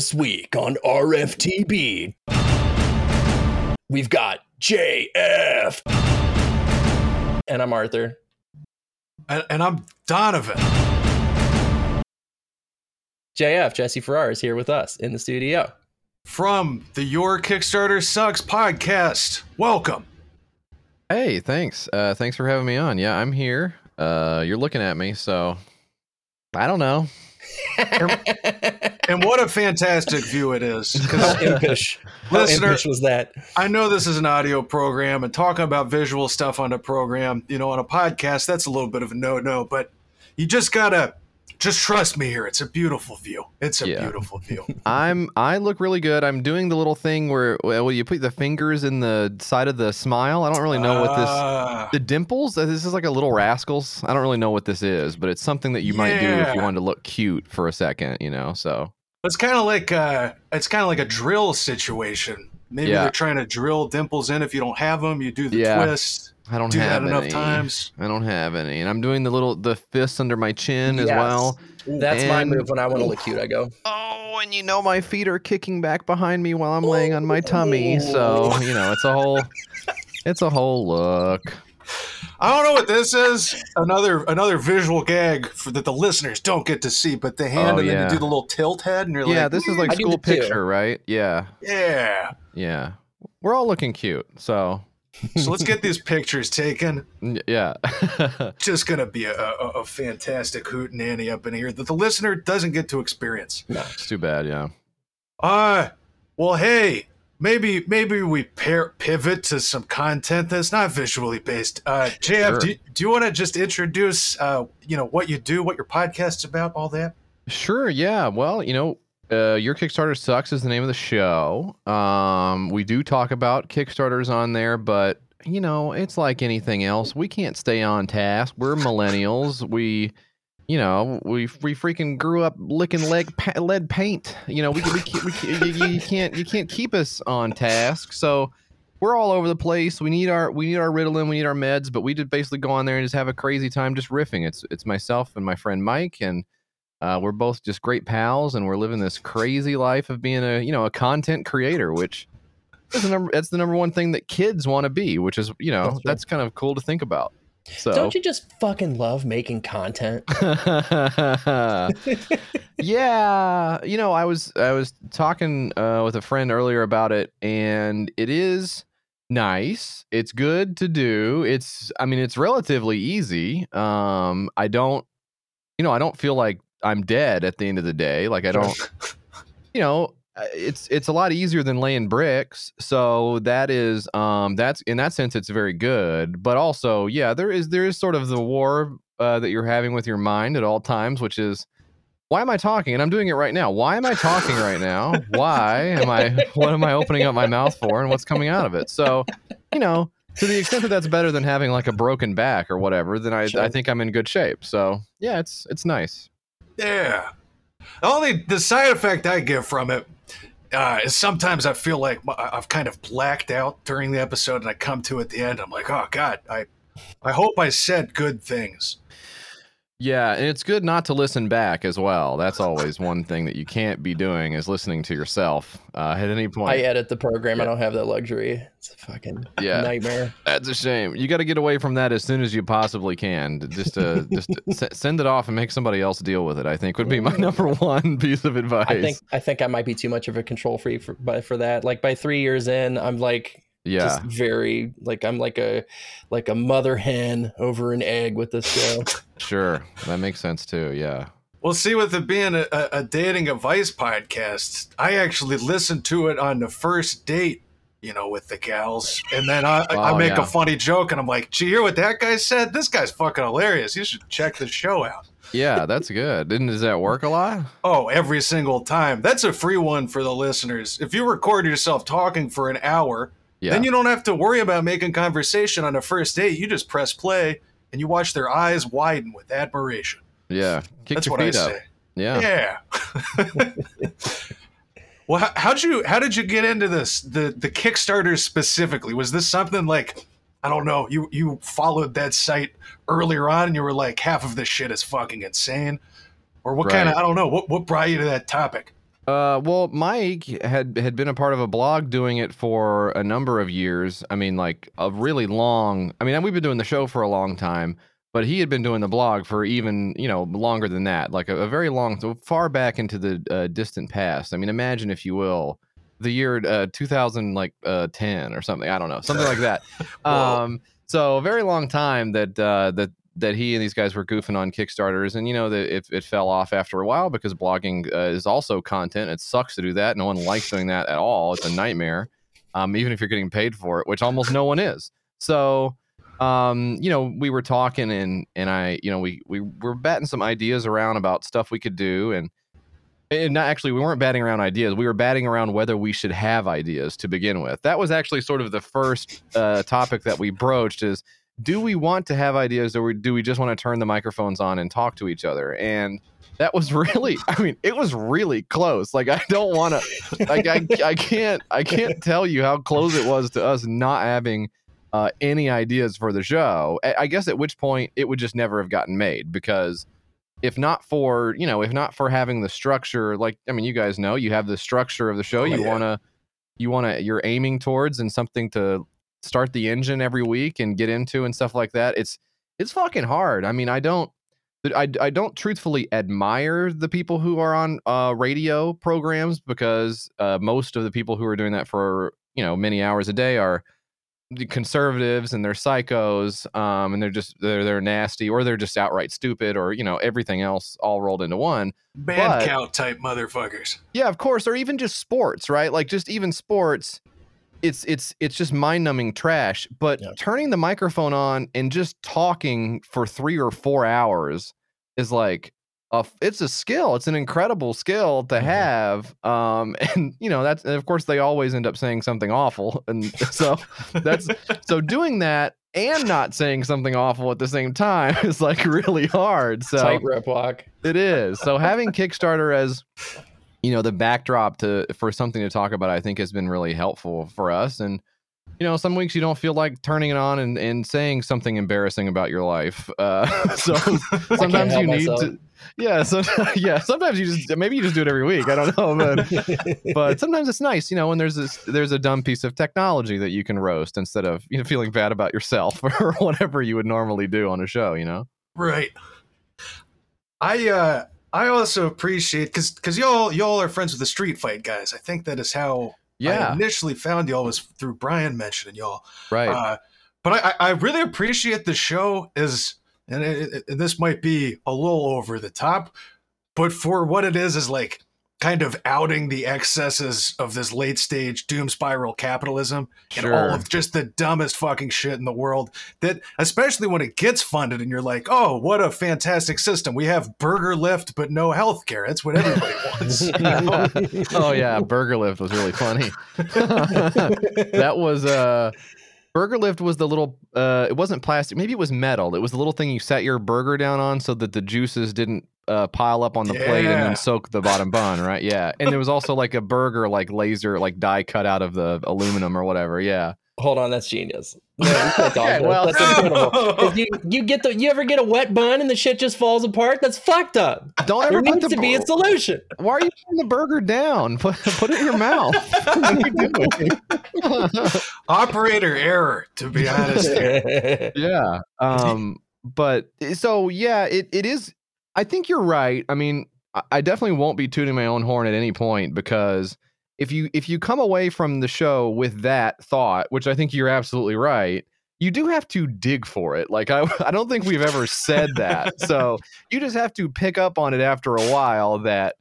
[0.00, 2.14] This week on RFTB,
[3.90, 5.82] we've got JF.
[7.46, 8.16] And I'm Arthur.
[9.28, 10.56] And, and I'm Donovan.
[13.38, 15.70] JF, Jesse Farrar, is here with us in the studio.
[16.24, 19.42] From the Your Kickstarter Sucks podcast.
[19.58, 20.06] Welcome.
[21.10, 21.90] Hey, thanks.
[21.92, 22.96] Uh, thanks for having me on.
[22.96, 23.74] Yeah, I'm here.
[23.98, 25.58] Uh, you're looking at me, so
[26.54, 27.06] I don't know.
[29.08, 30.92] And what a fantastic view it is.
[31.10, 31.98] How impish.
[32.28, 33.32] How Listener- impish was that?
[33.56, 37.42] I know this is an audio program and talking about visual stuff on a program,
[37.48, 39.90] you know, on a podcast, that's a little bit of a no no, but
[40.36, 41.14] you just gotta
[41.60, 42.46] just trust me here.
[42.46, 43.44] It's a beautiful view.
[43.60, 44.00] It's a Yeah.
[44.00, 44.64] beautiful view.
[44.86, 46.24] I'm I look really good.
[46.24, 49.76] I'm doing the little thing where well, you put the fingers in the side of
[49.76, 50.42] the smile.
[50.42, 52.58] I don't really know what this Ah, the dimples.
[52.58, 54.02] uh, This is like a little rascals.
[54.04, 56.48] I don't really know what this is, but it's something that you might do if
[56.48, 56.62] you Yeah.
[56.62, 58.52] wanted to look cute for a second, you know.
[58.54, 62.48] So it's kind of like uh, it's kind of like a drill situation.
[62.70, 63.02] Maybe Yeah.
[63.02, 64.42] they're trying to drill dimples in.
[64.42, 65.84] If you don't have them, you do the Yeah.
[65.84, 66.32] twist.
[66.50, 67.32] I don't Do that have enough any.
[67.32, 67.92] times.
[67.98, 71.08] I don't have any, and I'm doing the little the fists under my chin as
[71.08, 71.58] well.
[71.86, 73.38] That's my move when I want to look cute.
[73.38, 76.84] I go, Oh, and you know my feet are kicking back behind me while I'm
[76.84, 77.98] laying on my tummy.
[78.00, 79.40] So, you know, it's a whole
[80.26, 81.42] it's a whole look.
[82.42, 83.62] I don't know what this is.
[83.76, 87.48] Another another visual gag for that the listeners don't get to see, but the oh,
[87.48, 89.66] hand Oh, and then you do the little tilt head, and you're Yeah, like, this
[89.68, 90.40] is like I do school the two.
[90.40, 91.00] picture, right?
[91.06, 91.46] Yeah.
[91.62, 92.32] yeah.
[92.54, 92.92] Yeah.
[93.42, 94.26] We're all looking cute.
[94.36, 94.82] So,
[95.36, 97.06] So let's get these pictures taken.
[97.46, 97.74] yeah.
[98.58, 102.34] Just gonna be a, a, a fantastic hoot nanny up in here that the listener
[102.34, 103.64] doesn't get to experience.
[103.68, 103.80] no.
[103.80, 104.68] it's too bad, yeah.
[105.42, 105.88] Uh
[106.36, 107.06] well, hey,
[107.38, 111.82] maybe maybe we pair, pivot to some content that's not visually based.
[111.84, 112.58] Uh, JF, Sure.
[112.60, 115.76] do, you- do you want to just introduce, uh, you know, what you do, what
[115.76, 117.14] your podcast's about, all that?
[117.46, 118.28] Sure, yeah.
[118.28, 118.98] Well, you know,
[119.30, 121.76] uh, Your Kickstarter Sucks is the name of the show.
[121.86, 127.14] Um, we do talk about Kickstarters on there, but you know, it's like anything else.
[127.14, 128.54] We can't stay on task.
[128.56, 129.68] We're millennials.
[129.70, 130.12] We,
[130.68, 134.36] you know, we we freaking grew up licking lead, pa- lead paint.
[134.46, 138.12] You know, we we, we, we you, you can't you can't keep us on task.
[138.12, 138.52] So
[139.00, 140.00] we're all over the place.
[140.00, 142.58] We need our we need our Ritalin, we need our meds, but we just basically
[142.58, 144.46] go on there and just have a crazy time just riffing.
[144.46, 146.44] It's it's myself and my friend Mike and
[147.00, 150.60] uh, we're both just great pals, and we're living this crazy life of being a
[150.60, 152.28] you know a content creator, which
[152.92, 153.30] is the number.
[153.32, 156.00] That's the number one thing that kids want to be, which is you know That's
[156.04, 157.32] that's, kind of cool to think about.
[157.68, 160.24] So Don't you just fucking love making content?
[162.78, 167.32] yeah, you know, I was I was talking uh, with a friend earlier about it,
[167.40, 168.84] and it is
[169.30, 170.04] nice.
[170.10, 171.44] It's good to do.
[171.44, 173.66] It's I mean, it's relatively easy.
[173.72, 175.06] Um, I don't,
[175.78, 178.28] you know, I don't feel like I'm dead at the end of the day.
[178.28, 178.90] Like I don't,
[179.74, 180.14] you know.
[180.54, 185.12] It's it's a lot easier than laying bricks, so that is um that's in that
[185.12, 186.42] sense it's very good.
[186.42, 189.92] But also, yeah, there is there is sort of the war uh, that you're having
[189.92, 191.66] with your mind at all times, which is
[192.28, 192.94] why am I talking?
[192.94, 193.70] And I'm doing it right now.
[193.70, 195.12] Why am I talking right now?
[195.30, 196.44] Why am I?
[196.54, 198.00] What am I opening up my mouth for?
[198.00, 198.88] And what's coming out of it?
[198.88, 199.26] So,
[199.74, 202.78] you know, to the extent that that's better than having like a broken back or
[202.78, 203.60] whatever, then I, Sure.
[203.60, 204.64] I think I'm in good shape.
[204.64, 206.30] So, yeah, it's it's nice.
[206.80, 207.30] Yeah.
[208.00, 210.06] The only the side effect I get from it
[210.72, 214.70] uh, is sometimes I feel like I've kind of blacked out during the episode, and
[214.70, 215.60] I come to at the end.
[215.60, 216.66] I'm like, oh god, I,
[217.22, 218.96] I hope I said good things.
[220.02, 222.38] Yeah, and it's good not to listen back as well.
[222.38, 226.30] That's always one thing that you can't be doing is listening to yourself uh, at
[226.30, 226.70] any point.
[226.70, 227.60] I edit the program.
[227.60, 228.66] I don't have that luxury.
[228.78, 229.82] It's a fucking Yeah.
[229.82, 230.32] nightmare.
[230.46, 231.14] That's a shame.
[231.16, 233.60] You got to get away from that as soon as you possibly can.
[233.68, 236.64] Just to just to s- send it off and make somebody else deal with it.
[236.64, 238.86] I think would be my number one piece of advice.
[238.88, 241.58] I think I think I might be too much of a control freak for for
[241.58, 241.84] that.
[241.84, 245.84] Like by three years in, I'm like yeah, just very like I'm like a
[246.30, 249.02] like a mother hen over an egg with this show.
[249.38, 250.92] sure, that makes sense too.
[250.92, 251.28] Yeah.
[251.62, 256.28] Well, see, with it being a, a, a dating advice podcast, I actually listened to
[256.28, 257.62] it on the first date,
[258.00, 260.42] you know, with the gals, and then I, I Oh, make yeah.
[260.42, 262.72] a funny joke, and I'm like, "Gee, you hear what that guy said?
[262.72, 263.94] This guy's fucking hilarious.
[263.94, 266.48] You should check the show out." Yeah, that's good.
[266.48, 267.62] Didn't does that work a lot?
[267.84, 269.20] Oh, every single time.
[269.20, 270.98] That's a free one for the listeners.
[271.00, 273.72] If you record yourself talking for an hour, Yeah.
[273.72, 276.58] then you don't have to worry about making conversation on a first date.
[276.58, 277.60] You just press play
[277.92, 280.20] and you watch their eyes widen with admiration.
[280.48, 280.82] yeah.
[281.04, 281.54] Kick That's what I up.
[281.54, 281.82] say.
[282.14, 282.78] Yeah.
[283.38, 283.72] Yeah.
[285.26, 287.20] well, how, how'd you how did you get into this?
[287.20, 290.26] The the Kickstarter specifically was this something like
[290.62, 292.72] I don't know you you followed that site
[293.08, 295.98] earlier on and you were like half of this shit is fucking insane,
[296.64, 298.92] or what kind of I don't know what what brought you to that topic?
[299.30, 303.22] Uh, well, Mike had had been a part of a blog doing it for a
[303.22, 304.24] number of years.
[304.28, 306.12] I mean, like a really long.
[306.20, 307.96] I mean, we've been doing the show for a long time,
[308.32, 311.48] but he had been doing the blog for even you know longer than that, like
[311.48, 314.52] a, a very long, so far back into the uh, distant past.
[314.52, 315.78] I mean, imagine if you will,
[316.18, 318.88] the year uh, 2000, like uh, 10 or something.
[318.88, 319.82] I don't know, something like that.
[320.24, 324.24] Um, so a very long time that uh, that that he and these guys were
[324.24, 327.54] goofing on Kickstarters, and you know that it, it fell off after a while because
[327.54, 329.30] blogging uh, is also content.
[329.30, 330.16] It sucks to do that.
[330.16, 331.54] No one likes doing that at all.
[331.54, 332.28] It's a nightmare,
[332.74, 335.10] um, even if you're getting paid for it, which almost no one is.
[335.38, 335.96] So,
[336.40, 340.26] um, you know, we were talking, and and I, you know, we we were batting
[340.26, 342.50] some ideas around about stuff we could do, and
[343.30, 346.32] and not actually we weren't batting around ideas we were batting around whether we should
[346.32, 350.38] have ideas to begin with that was actually sort of the first uh, topic that
[350.38, 351.22] we broached is
[351.62, 354.60] do we want to have ideas or do we just want to turn the microphones
[354.60, 355.74] on and talk to each other?
[355.76, 356.20] And
[356.58, 359.14] that was really i mean it was really close.
[359.14, 363.14] Like i don't want to like I, I can't i can't tell you how close
[363.14, 364.70] it was to us not having
[365.12, 367.00] uh, any ideas for the show.
[367.02, 370.06] I, guess at which point it would just never have gotten made because
[370.62, 373.92] if not for you know if not for having the structure like i mean you
[373.92, 375.88] guys know you have the structure of the show Oh, you yeah.
[375.88, 376.20] want to
[376.76, 379.04] you want to you're aiming towards and something to
[379.42, 382.38] start the engine every week and get into and stuff like that it's
[382.78, 384.30] it's fucking hard i mean i don't
[384.96, 390.56] I, I don't truthfully admire the people who are on uh, radio programs because uh,
[390.58, 393.58] most of the people who are doing that for you know many hours a day
[393.58, 393.84] are
[394.52, 398.96] the conservatives and they're psychos um, and they're just they're they're nasty or they're just
[398.96, 403.18] outright stupid or you know everything else all rolled into one Band But- count type
[403.18, 403.98] motherfuckers.
[404.14, 407.20] yeah of course or even just sports right like just even sports
[407.82, 410.28] it's it's it's just mind-numbing trash but Yeah.
[410.38, 414.72] turning the microphone on and just talking for three or four hours
[415.16, 415.72] is like
[416.12, 418.62] a, it's a skill it's an incredible skill to Mhm.
[418.62, 422.50] have um and you know that's and of course they always end up saying something
[422.50, 423.76] awful and so
[424.22, 424.48] that's
[424.86, 429.26] so doing that and not saying something awful at the same time is like really
[429.26, 430.84] hard so Tightrope walk.
[431.02, 431.58] it is.
[431.60, 433.02] So having Kickstarter as
[433.82, 436.94] you know the backdrop to for something to talk about, I think has been really
[436.94, 438.00] helpful for us.
[438.00, 438.20] And
[438.78, 441.76] you know, some weeks you don't feel like turning it on and, and saying something
[441.76, 443.10] embarrassing about your life.
[443.18, 443.46] Uh,
[443.76, 443.94] so
[444.56, 445.40] sometimes you need myself.
[445.40, 445.58] to.
[445.98, 446.42] Yeah, so
[446.76, 446.98] yeah.
[446.98, 448.68] Sometimes you just maybe you just do it every week.
[448.68, 452.18] I don't know, but but sometimes it's nice, you know, when there's this there's a
[452.18, 455.52] dumb piece of technology that you can roast instead of you know feeling bad about
[455.52, 458.14] yourself or whatever you would normally do on a show.
[458.14, 458.46] You know.
[458.74, 459.10] Right.
[460.60, 464.82] I uh I also appreciate because because y'all y'all are friends with the Street Fight
[464.82, 465.12] guys.
[465.12, 466.72] I think that is how I Yeah.
[466.72, 469.24] initially found y'all was through Brian mentioning y'all.
[469.50, 469.68] Right.
[469.68, 469.96] Uh,
[470.42, 472.94] but I, I I really appreciate the show is
[473.28, 476.14] and it, it- and this might be a little over the top,
[476.76, 478.20] but for what it is is like
[478.60, 483.88] kind of outing the excesses of this late stage doom spiral capitalism and all of
[483.88, 485.90] just the dumbest fucking shit in the world
[486.20, 490.26] that especially when it gets funded and you're like oh what a fantastic system we
[490.26, 494.06] have burger lift but no health care that's what everybody wants you know?
[494.54, 496.30] oh yeah, Burger Lift was really funny.
[496.56, 498.90] that was uh
[499.52, 502.54] Burger Lift was the little uh it wasn't plastic, maybe it was metal.
[502.54, 505.32] It was the little thing you set your burger down on so that the juices
[505.32, 508.62] didn't uh, pile up on the plate and then soak the bottom bun, right?
[508.62, 508.92] Yeah.
[509.00, 512.20] And there was also like a burger like laser like die cut out of the
[512.24, 513.20] aluminum or whatever.
[513.20, 513.54] Yeah.
[513.80, 514.76] Hold on, that's genius.
[515.00, 515.06] No,
[515.38, 516.70] you Okay, well- that's incredible.
[516.94, 519.56] 'Cause You, you get the you ever get a wet bun and the shit just
[519.56, 520.18] falls apart?
[520.20, 521.08] That's fucked up.
[521.26, 522.82] Don't There ever put needs the to be a solution.
[522.98, 524.58] Why are you putting the burger down?
[524.58, 525.74] Put, put it in your mouth.
[527.54, 528.06] You
[528.48, 530.50] operator error to be honest
[531.36, 534.92] yeah um but so yeah it, it is
[535.36, 538.66] i think you're right i mean I- i definitely won't be tooting my own horn
[538.66, 539.96] at any point because
[540.40, 543.92] if you if you come away from the show with that thought which i think
[543.92, 545.04] you're absolutely right
[545.38, 546.90] you do have to dig for it.
[546.90, 549.18] Like i i don't think we've ever said that.
[549.20, 549.58] So
[549.90, 552.56] you just have to pick up on it after a while that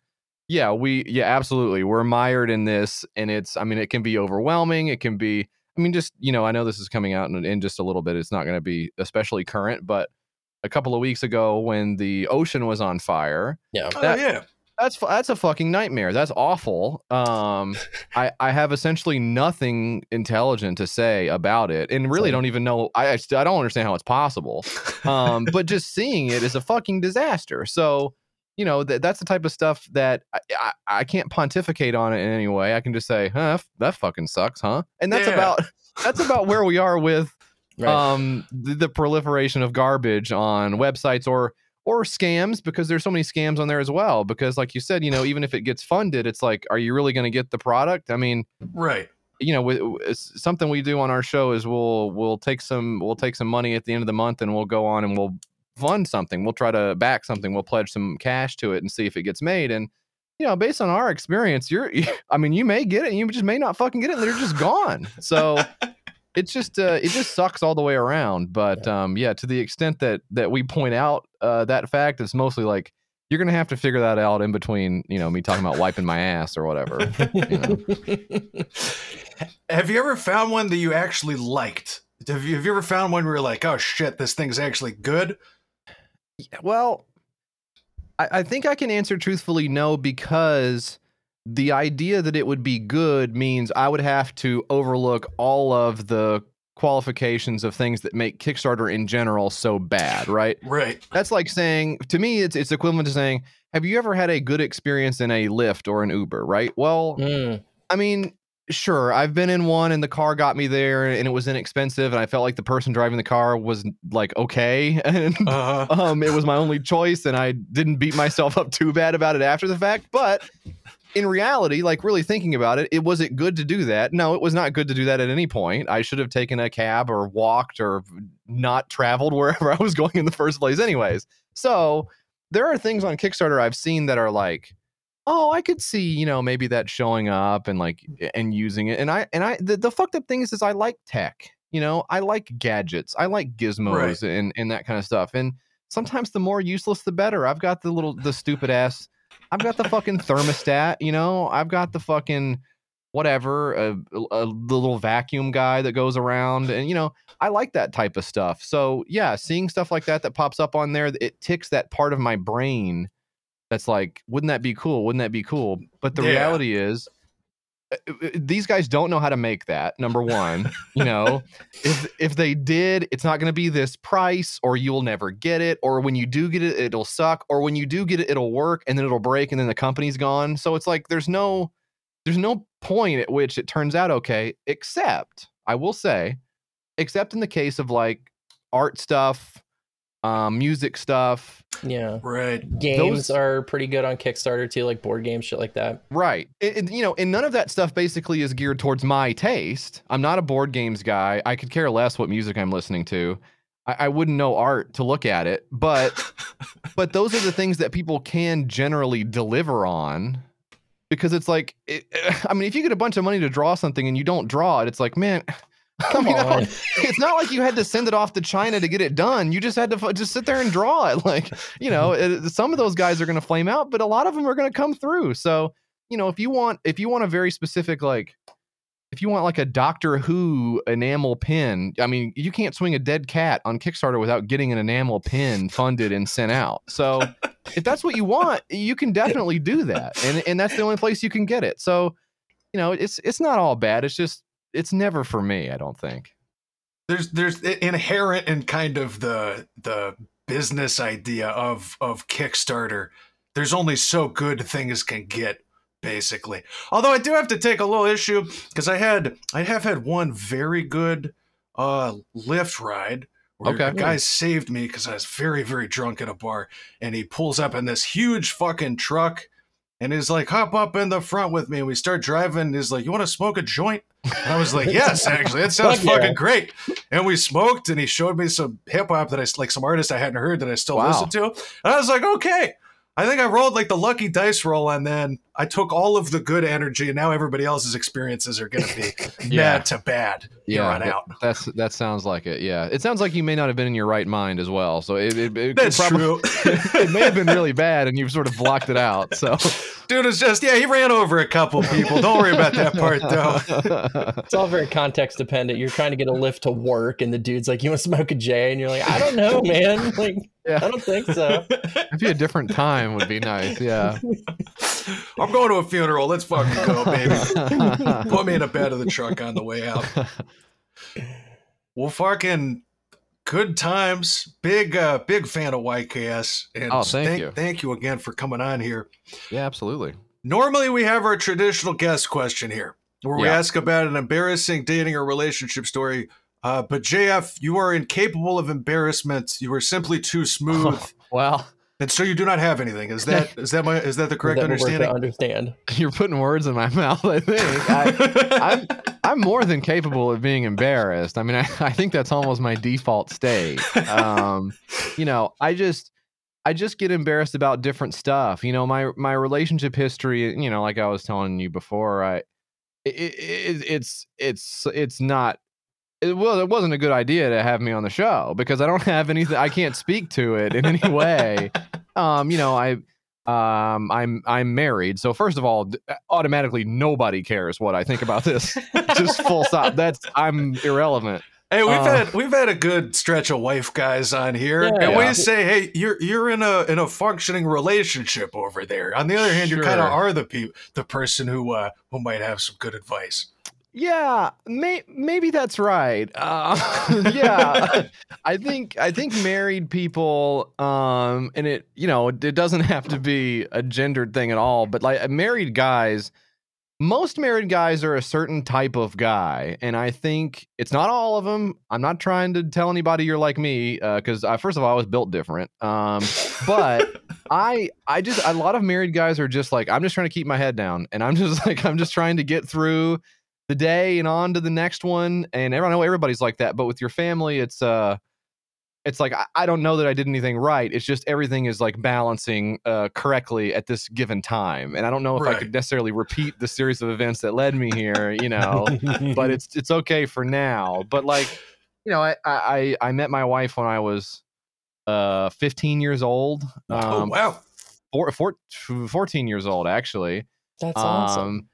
[0.48, 4.18] yeah we yeah absolutely we're mired in this and it's i mean it can be
[4.18, 7.30] overwhelming it can be i mean just you know i know this is coming out
[7.30, 10.10] in, in just a little bit it's not going to be especially current but
[10.64, 13.90] a couple of weeks ago when the ocean was on fire yeah.
[13.96, 14.42] oh That- yeah
[14.80, 16.14] that's that's a fucking nightmare.
[16.14, 17.04] That's awful.
[17.10, 17.76] Um
[18.16, 22.90] i i have essentially nothing intelligent to say about it and really don't even know
[22.96, 24.66] i I, I don't understand how it's possible.
[25.06, 27.66] Um but just seeing it is a fucking disaster.
[27.66, 28.14] So
[28.58, 32.14] you know th- that's the type of stuff that I, I, I can't pontificate on
[32.14, 32.76] it in any way.
[32.76, 34.84] I can just say huh f- that fucking sucks huh?
[35.02, 35.34] And that's Yeah.
[35.34, 35.60] about
[36.04, 37.34] that's about where we are with
[37.78, 37.88] Right.
[38.14, 41.54] um the, the proliferation of garbage on websites or
[41.90, 44.24] or scams because there's so many scams on there as well.
[44.24, 46.94] Because like you said, you know, even if it gets funded, it's like, are you
[46.94, 48.12] really going to get the product?
[48.12, 49.10] I mean, Right.
[49.40, 53.00] you know, with, it's something we do on our show is we'll we'll take some
[53.00, 55.18] we'll take some money at the end of the month and we'll go on and
[55.18, 55.36] we'll
[55.78, 56.44] fund something.
[56.44, 57.54] We'll try to back something.
[57.54, 59.72] We'll pledge some cash to it and see if it gets made.
[59.72, 59.90] And
[60.38, 61.92] you know, based on our experience, you're
[62.30, 64.24] I mean, you may get it, and you just may not fucking get it, and
[64.24, 65.08] they're just gone.
[65.20, 65.58] So
[66.36, 68.54] it's just uh, it just sucks all the way around.
[68.54, 72.34] But um, yeah, to the extent that that we point out uh, that fact, it's
[72.34, 72.94] mostly like
[73.30, 76.06] you're gonna have to figure that out in between, you know, me talking about wiping
[76.06, 77.00] my ass or whatever.
[77.34, 77.78] You know?
[79.70, 82.02] Have you ever found one that you actually liked?
[82.28, 84.92] Have you, have you ever found one where you're like, oh shit, this thing's actually
[84.92, 85.38] good?
[86.62, 87.06] Well,
[88.18, 91.00] I, I think I can answer truthfully no because
[91.54, 96.08] the idea that it would be good means I would have to overlook all of
[96.08, 96.44] the
[96.76, 100.58] qualifications of things that make Kickstarter in general so bad, right?
[100.64, 101.06] Right.
[101.12, 104.40] That's like saying to me it's it's equivalent to saying, have you ever had a
[104.40, 106.72] good experience in a Lyft or an Uber, right?
[106.78, 108.34] Well, Mm, I mean,
[108.70, 112.14] sure, I've been in one and the car got me there and it was inexpensive
[112.14, 116.24] and I felt like the person driving the car was like okay and Uh, um
[116.24, 119.42] it was my only choice and I didn't beat myself up too bad about it
[119.42, 120.50] after the fact, but
[121.16, 124.14] in reality, like really thinking about it, it was it good to do that?
[124.14, 125.90] No, it was not good to do that at any point.
[125.90, 128.04] I should have taken a cab or walked or
[128.48, 131.28] not traveled wherever I was going in the first place anyways.
[131.54, 132.08] So,
[132.52, 134.74] there are things on Kickstarter I've seen that are like
[135.30, 139.00] oh i could see you know maybe that showing up and like and using it
[139.00, 141.80] and i and i the, the fucked up thing is is i like tech you
[141.80, 145.54] know i like gadgets i like gizmos and and that kind of stuff and
[145.90, 149.08] sometimes the more useless the better i've got the little the stupid ass
[149.52, 152.60] i've got the fucking thermostat you know i've got the fucking
[153.12, 153.98] whatever a,
[154.32, 158.24] a little vacuum guy that goes around and you know i like that type of
[158.24, 161.90] stuff so yeah seeing stuff like that that pops up on there it ticks that
[161.90, 163.10] part of my brain
[163.70, 165.06] that's like, wouldn't that be cool?
[165.06, 165.80] Wouldn't that be cool?
[166.02, 166.30] But the Yeah.
[166.30, 167.08] reality is,
[167.92, 169.98] Uh, uh, uh, these guys don't know how to make that.
[170.00, 171.44] Number one, you know,
[171.84, 175.62] if if they did, it's not going to be this price, or you'll never get
[175.62, 178.30] it, or when you do get it, it'll suck, or when you do get it,
[178.30, 180.58] it'll work and then it'll break and then the company's gone.
[180.58, 181.72] So it's like there's no
[182.26, 186.38] there's no point at which it turns out okay, except I will say,
[186.98, 188.22] except in the case of like
[188.72, 189.64] art stuff,
[190.24, 192.20] um, music stuff, yeah.
[192.24, 192.80] right.
[192.80, 196.04] Games Those- are pretty good on Kickstarter too, like board games, shit like that.
[196.12, 196.50] Right.
[196.62, 200.02] And, and, you know, and none of that stuff basically is geared towards my taste.
[200.10, 201.42] I'm not a board games guy.
[201.46, 203.38] I could care less what music I'm listening to.
[203.88, 206.34] I, I wouldn't know art to look at it, but
[206.96, 210.40] but those are the things that people can generally deliver on
[211.10, 212.06] because it's like it,
[212.50, 214.48] I mean, if you get a bunch of money to draw something and you don't
[214.48, 215.44] draw it, it's like, man,
[216.12, 216.64] Come you know, on.
[216.64, 219.52] it's not like you had to send it off to China to get it done.
[219.52, 221.20] You just had to fu- just sit there and draw it.
[221.30, 224.06] Like, you know, it, some of those guys are going to flame out, but a
[224.06, 225.36] lot of them are going to come through.
[225.36, 225.76] So,
[226.10, 228.36] you know, if you want, if you want a very specific, like,
[229.12, 233.00] if you want like a Doctor Who enamel pin, I mean, you can't swing a
[233.00, 236.82] dead cat on Kickstarter without getting an enamel pin funded and sent out.
[236.88, 237.22] So,
[237.76, 240.98] if that's what you want, you can definitely do that, and and that's the only
[240.98, 241.80] place you can get it.
[241.80, 242.16] So,
[242.74, 244.04] you know, it's it's not all bad.
[244.04, 245.70] It's just it's never for me.
[245.70, 246.32] I don't think.
[247.08, 250.16] there's there's inherent in kind of the the
[250.48, 253.10] business idea of of Kickstarter.
[253.56, 255.60] There's only so good things can get,
[256.02, 256.64] basically.
[256.92, 260.06] Although I do have to take a little issue because I had I have had
[260.06, 261.34] one very good
[261.76, 263.88] uh Lyft ride where Okay.
[263.90, 266.70] a guy saved me because I was very very drunk at a bar,
[267.02, 269.48] and he pulls up in this huge fucking truck.
[270.02, 271.80] And he's like, hop up in the front with me.
[271.80, 272.74] And we start driving.
[272.74, 274.02] He's like, you want to smoke a joint?
[274.24, 276.14] And I was like, yes, actually, that sounds yeah.
[276.16, 276.72] fucking great.
[277.12, 280.12] And we smoked, and he showed me some hip hop that I like, some artists
[280.12, 281.08] I hadn't heard that I still Wow.
[281.10, 281.44] listen to.
[281.46, 282.74] And I was like, okay.
[283.20, 286.32] I think I rolled like the lucky dice roll, and then I took all of
[286.32, 289.12] the good energy, and now everybody else's experiences are going to be
[289.56, 289.78] Yeah.
[289.78, 291.24] bad to bad here on that- out.
[291.42, 292.62] That's that sounds like it.
[292.62, 295.02] Yeah, it sounds like you may not have been in your right mind as well.
[295.02, 296.42] So it, it, it That's probably, true.
[296.96, 299.36] it may have been really bad, and you've sort of blocked it out.
[299.36, 299.58] So
[300.10, 302.20] Dude is just, yeah, he ran over a couple people.
[302.20, 303.60] Don't worry about that part, though.
[304.44, 305.78] It's all very context dependent.
[305.78, 308.04] You're trying to get a lift to work, and the dude's like, "You want to
[308.04, 310.12] smoke a J?" And you're like, "I don't know, man.
[310.18, 310.36] Like,
[310.68, 310.78] Yeah.
[310.84, 311.64] I don't think so."
[312.12, 313.80] Maybe a different time would be nice.
[313.80, 314.18] Yeah.
[315.40, 316.26] I'm going to a funeral.
[316.28, 317.36] Let's fucking go, baby.
[318.30, 320.06] Put me in the bed of the truck on the way out.
[321.96, 322.82] Well, fucking
[323.50, 324.56] good times.
[324.62, 326.68] Big, uh, big fan of YKS.
[326.76, 327.52] And Oh, thank you.
[327.52, 329.10] Thank you again for coming on here.
[329.52, 330.14] yeah, absolutely.
[330.44, 335.16] Normally, we have our traditional guest question here, where we ask about an embarrassing dating
[335.16, 336.30] or relationship story.
[336.64, 339.58] Uh, but JF, you are incapable of embarrassment.
[339.60, 341.02] You are simply too smooth.
[341.32, 341.68] Well,
[342.02, 343.10] And so you do not have anything.
[343.12, 345.10] Is that is that my is that the Is correct that what understanding?
[345.10, 345.74] understand.
[345.96, 347.26] You're putting words in my mouth.
[347.26, 348.88] I think I, I'm
[349.24, 351.38] I'm more than capable of being embarrassed.
[351.38, 353.82] I mean, I, I think that's almost my default state.
[354.10, 354.74] Um,
[355.18, 356.12] you know, I just
[356.66, 358.64] I just get embarrassed about different stuff.
[358.64, 360.58] You know, my my relationship history.
[360.62, 362.38] You know, like I was telling you before, I
[363.04, 365.60] it, it, it's it's it's not.
[366.22, 368.86] It, well, it wasn't a good idea to have me on the show because I
[368.88, 369.56] don't have anything.
[369.56, 371.72] I can't speak to it in any way.
[372.16, 372.98] Um, you know, I
[373.46, 375.90] um, I'm I'm married, so first of all,
[376.30, 378.78] automatically nobody cares what I think about this.
[379.16, 379.96] Just full stop.
[379.96, 381.42] That's I'm irrelevant.
[381.72, 385.10] Hey, we've Uh, had we've had a good stretch of wife guys on here, Yeah.
[385.10, 389.16] and we say, hey, you're you're in a in a functioning relationship over there.
[389.16, 389.84] On the other hand, you Sure.
[389.86, 393.48] kind of are the pe- the person who uh, who might have some good advice.
[393.92, 396.30] Yeah, may, maybe that's right.
[396.36, 396.78] Uh,
[397.34, 398.04] yeah,
[398.46, 403.20] I think I think married people, um, and it you know it doesn't have to
[403.20, 406.32] be a gendered thing at all, but like married guys,
[407.00, 411.38] most married guys are a certain type of guy, and I think it's not all
[411.38, 411.74] of them.
[411.90, 414.96] I'm not trying to tell anybody you're like me, because I first of all I
[414.96, 416.24] was built different, um,
[416.68, 420.30] but I I just a lot of married guys are just like I'm just trying
[420.30, 423.20] to keep my head down, and I'm just like I'm just trying to get through
[423.70, 425.48] the day and on to the next one.
[425.54, 428.18] And I know everybody's like that, but with your family, it's uh,
[429.06, 430.92] it's like I, I don't know that I did anything right.
[430.92, 435.24] It's just everything is like balancing uh correctly at this given time, and I don't
[435.24, 438.50] know if I could necessarily repeat the series of events that led me here, you
[438.50, 438.86] know.
[439.36, 441.04] but it's it's okay for now.
[441.08, 441.48] But like,
[442.06, 444.42] you know, I I I I met my wife when I was
[445.08, 446.64] uh 15 years old.
[446.90, 447.60] oh Um, wow!
[448.12, 448.56] four, four,
[449.08, 450.48] 14 years old actually.
[450.82, 451.44] That's awesome.
[451.48, 451.70] Um,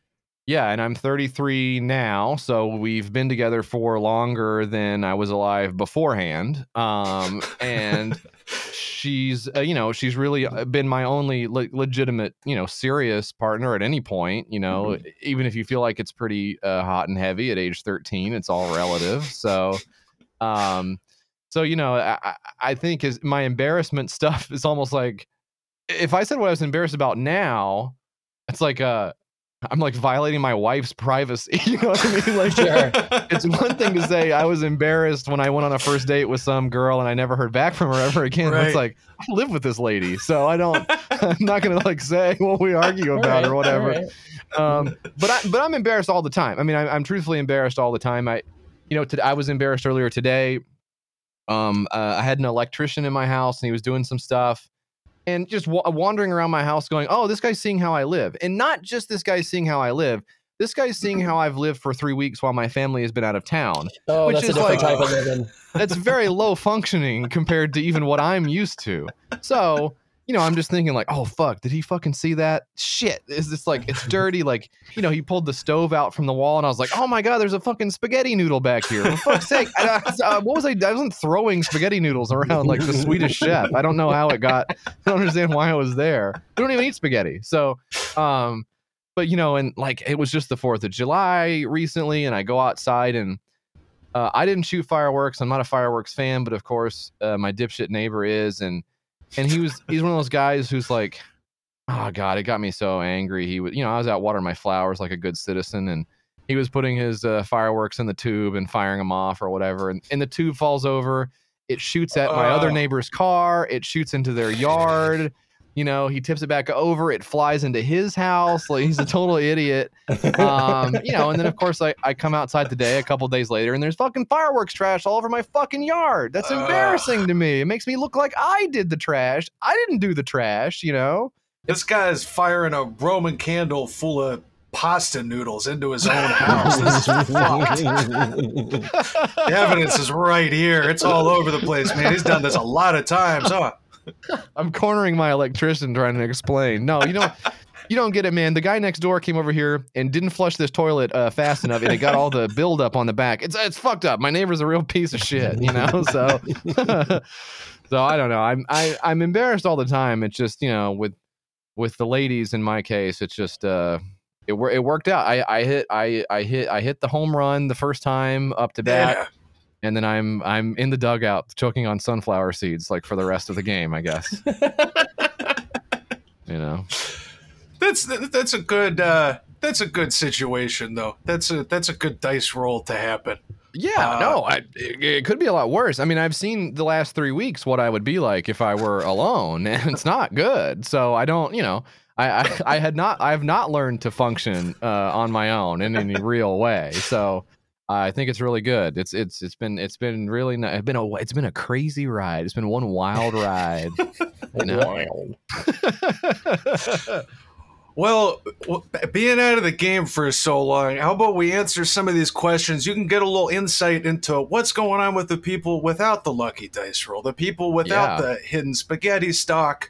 [0.48, 5.76] yeah, and I'm 33 now, so we've been together for longer than I was alive
[5.76, 6.66] beforehand.
[6.76, 8.20] Um, and
[8.72, 13.32] she's, uh, you know, she's really uh, been my only le- legitimate, you know, serious
[13.32, 14.48] partner at any point.
[14.52, 17.82] You know, even if you feel like it's pretty uh, hot and heavy at age
[17.84, 19.24] 13, it's all relative.
[19.24, 19.78] So,
[20.42, 21.00] um,
[21.50, 25.28] so you know, I, I- I think is my embarrassment stuff is almost like
[25.90, 27.96] if I said what I was embarrassed about now,
[28.48, 29.14] it's like uh
[29.71, 31.60] I'm like violating my wife's privacy.
[31.65, 32.38] You know what I mean?
[32.38, 32.91] Like Sure.
[33.32, 36.25] it's one thing to say I was embarrassed when I went on a first date
[36.25, 38.51] with some girl and I never heard back from her ever again.
[38.51, 40.86] But It's like I live with this lady, so I don't.
[41.12, 43.88] I'm not gonna like say what we argue about right, or whatever.
[43.89, 44.06] right.
[44.58, 46.60] Um, but I but I'm embarrassed all the time.
[46.60, 48.28] I mean, I'm, I'm truthfully embarrassed all the time.
[48.28, 48.41] I,
[48.89, 50.60] you know, to, I was embarrassed earlier today.
[51.47, 54.67] Um, uh, I had an electrician in my house and he was doing some stuff,
[55.28, 58.36] and just wa- wandering around my house, going, "Oh, this guy's seeing how I live,"
[58.42, 60.22] and not just this guy's seeing how I live.
[60.58, 61.28] This guy's seeing mm-hmm.
[61.28, 63.90] how I've lived for three weeks while my family has been out of town.
[64.08, 65.48] Oh, Which that's a is different like- type of living.
[65.74, 69.10] That's very low functioning compared to even what I'm used to.
[69.42, 69.94] So,
[70.28, 72.64] you know, I'm just thinking like, oh fuck, did he fucking see that?
[72.76, 74.42] Shit, is this like it's dirty?
[74.44, 76.90] Like, you know, he pulled the stove out from the wall, and I was like,
[76.98, 79.04] oh my god, there's a fucking spaghetti noodle back here.
[79.04, 80.72] For fuck's sake, I, I- uh, what was I?
[80.72, 83.70] I wasn't throwing spaghetti noodles around like the Swedish chef.
[83.76, 84.68] I don't know how it got.
[84.88, 86.34] I don't understand why it was there.
[86.58, 87.40] We don't even eat spaghetti.
[87.44, 87.78] So,
[88.18, 88.66] um,
[89.16, 92.44] but you know, and like it was just the Fourth of July recently, and I
[92.44, 93.38] go outside and.
[94.14, 95.42] Uh, I didn't shoot fireworks.
[95.42, 98.82] I'm not a fireworks fan, but of course, uh, my dipshit neighbor is, and
[99.38, 101.20] and he was he's one of those guys who's like,
[101.88, 103.46] oh god, it got me so angry.
[103.48, 106.06] He was, you know, I was out watering my flowers like a good citizen, and
[106.48, 109.90] he was putting his uh, fireworks in the tube and firing them off or whatever,
[109.90, 111.30] and, and the tube falls over.
[111.68, 112.74] It shoots at my other Oh.
[112.74, 113.68] neighbor's car.
[113.72, 115.34] It shoots into their yard.
[115.76, 117.12] You know, he tips it back over.
[117.12, 118.70] It flies into his house.
[118.70, 119.92] Like he's a total idiot
[120.40, 123.50] um, you know, and then of course I, I come outside today a couple days
[123.50, 126.34] later and there's fucking fireworks trash all over my fucking yard.
[126.34, 127.62] That's embarrassing to me.
[127.62, 129.48] It makes me look like I did the trash.
[129.62, 131.32] I didn't do the trash, you know?
[131.66, 136.78] This guy's firing a Roman candle full of pasta noodles into his own house.
[136.78, 137.82] This is fucked.
[139.46, 140.84] The evidence is right here.
[140.84, 142.12] It's all over the place, man.
[142.12, 143.52] He's done this a lot of times.
[143.52, 143.72] Oh,
[144.56, 146.86] I'm cornering my electrician trying to explain.
[146.86, 147.32] No, you don't
[147.89, 148.54] you don't get it, man.
[148.54, 151.82] The guy next door came over here and didn't flush this toilet uh, fast enough,
[151.82, 153.41] and it got all the buildup on the back.
[153.41, 154.20] It's it's fucked up.
[154.20, 156.04] My neighbor's a real piece of shit, you know.
[156.12, 156.39] So,
[157.89, 158.39] so I don't know.
[158.39, 160.24] I'm I, I'm embarrassed all the time.
[160.24, 161.13] It's just you know with
[161.76, 164.00] with the ladies in my case, it's just uh
[164.48, 165.26] it it worked out.
[165.26, 168.74] I I hit I I hit I hit the home run the first time up
[168.74, 169.26] to bat, yeah.
[169.86, 173.50] And then I'm I'm in the dugout choking on sunflower seeds like for the rest
[173.50, 173.93] of the game.
[173.93, 174.41] I guess
[176.48, 176.86] you know.
[177.80, 181.17] That's that's a good uh, that's a good situation though.
[181.26, 183.38] That's a that's a good dice roll to happen.
[183.78, 186.00] Yeah, Uh, no, I, it, it could be a lot worse.
[186.00, 188.74] I mean, I've seen the last three weeks what I would be like if I
[188.74, 190.86] were alone, and it's not good.
[190.86, 191.84] So I don't, you know,
[192.17, 195.82] I I, I had not, I have not learned to function uh, on my own
[195.82, 196.91] in any real way.
[196.93, 197.43] So
[197.88, 198.98] I think it's really good.
[198.98, 202.08] It's it's it's been it's been really ni- it's been a it's been a crazy
[202.08, 202.43] ride.
[202.45, 203.89] It's been one wild ride.
[204.58, 205.06] You know?
[205.58, 207.26] Wild.
[207.98, 208.41] Well,
[209.13, 212.30] being out of the game for so long, how about we answer some of these
[212.30, 212.86] questions?
[212.86, 216.34] You can get a little insight into what's going on with the people without the
[216.34, 218.28] lucky dice roll, the people without Yeah.
[218.28, 219.89] the hidden spaghetti stock.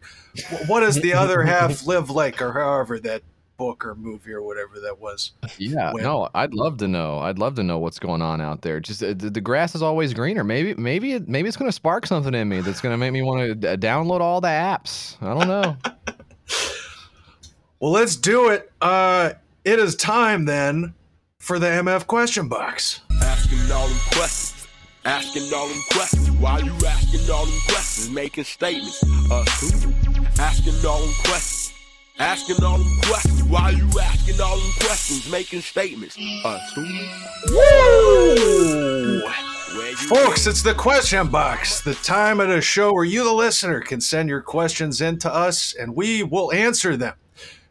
[0.67, 3.23] What does the other half live like, or however that
[3.57, 5.31] book or movie or whatever that was?
[5.57, 7.19] Yeah, when- no, I'd love to know.
[7.19, 8.79] I'd love to know what's going on out there.
[8.79, 10.43] Just uh, the, the grass is always greener.
[10.43, 13.11] Maybe, maybe, it, maybe it's going to spark something in me that's going to make
[13.13, 15.15] me want to download all the apps.
[15.21, 15.77] I don't know.
[17.79, 18.71] Well, let's do it.
[18.81, 20.93] Uh, it is time then
[21.39, 23.01] for the MF question box.
[23.21, 24.65] Asking all them questions.
[25.03, 26.31] Asking all them questions.
[26.31, 28.09] Why you asking all them questions?
[28.09, 29.03] Making statements.
[29.29, 29.91] Us who?
[30.41, 31.54] Asking all them questions.
[32.17, 33.43] Asking all them questions.
[33.43, 35.29] Why you asking all them questions?
[35.29, 36.15] Making statements.
[40.07, 43.99] Folks, it's the question box, the time of the show where you, the listener, can
[43.99, 47.15] send your questions in to us and we will answer them.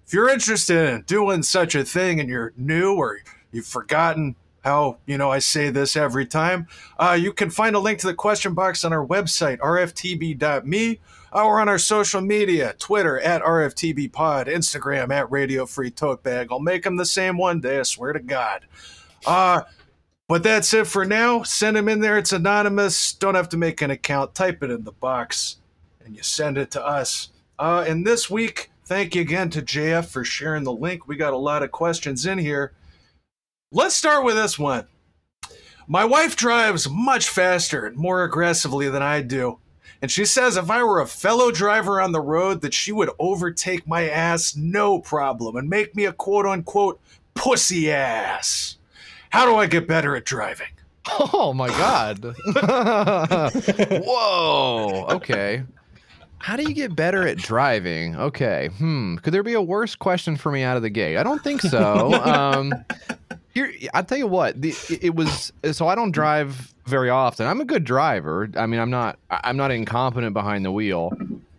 [0.07, 4.99] If you're interested in doing such a thing and you're new or you've forgotten how,
[5.07, 6.67] you know, I say this every time,
[6.99, 11.01] uh, you can find a link to the question box on our website, rftb.me,
[11.43, 16.49] or on our social media, Twitter at rftbpod, Instagram at Radio Free Tote Bag.
[16.51, 18.67] I'll make them the same one day, I swear to God.
[19.27, 19.63] Uh,
[20.29, 21.43] but that's it for now.
[21.43, 22.17] Send them in there.
[22.19, 23.13] It's anonymous.
[23.13, 24.35] Don't have to make an account.
[24.35, 25.57] Type it in the box
[26.05, 27.31] and you send it to us.
[27.59, 31.09] Uh, and this week, thank you again to JF for sharing the link.
[31.09, 32.73] We got a lot of questions in here.
[33.73, 34.87] Let's start with this one.
[35.87, 39.59] My wife drives much faster and more aggressively than I do.
[40.05, 43.09] And she says if I were a fellow driver on the road, that she would
[43.19, 47.01] overtake my ass no problem and make me a quote unquote
[47.33, 48.77] pussy ass.
[49.31, 50.67] How do I get better at driving?
[51.09, 52.23] Oh my god.
[54.05, 55.07] Whoa.
[55.13, 55.63] Okay.
[56.37, 58.15] How do you get better at driving?
[58.15, 58.69] Okay.
[58.77, 59.17] Hmm.
[59.17, 61.17] Could there be a worse question for me out of the gate?
[61.17, 62.13] I don't think so.
[62.25, 62.75] um,
[63.55, 64.61] here, I'll tell you what.
[64.61, 67.47] The, it- was so I don't drive very often.
[67.47, 68.49] I'm a good driver.
[68.57, 69.19] I mean, I'm not.
[69.31, 71.13] I'm not incompetent behind the wheel.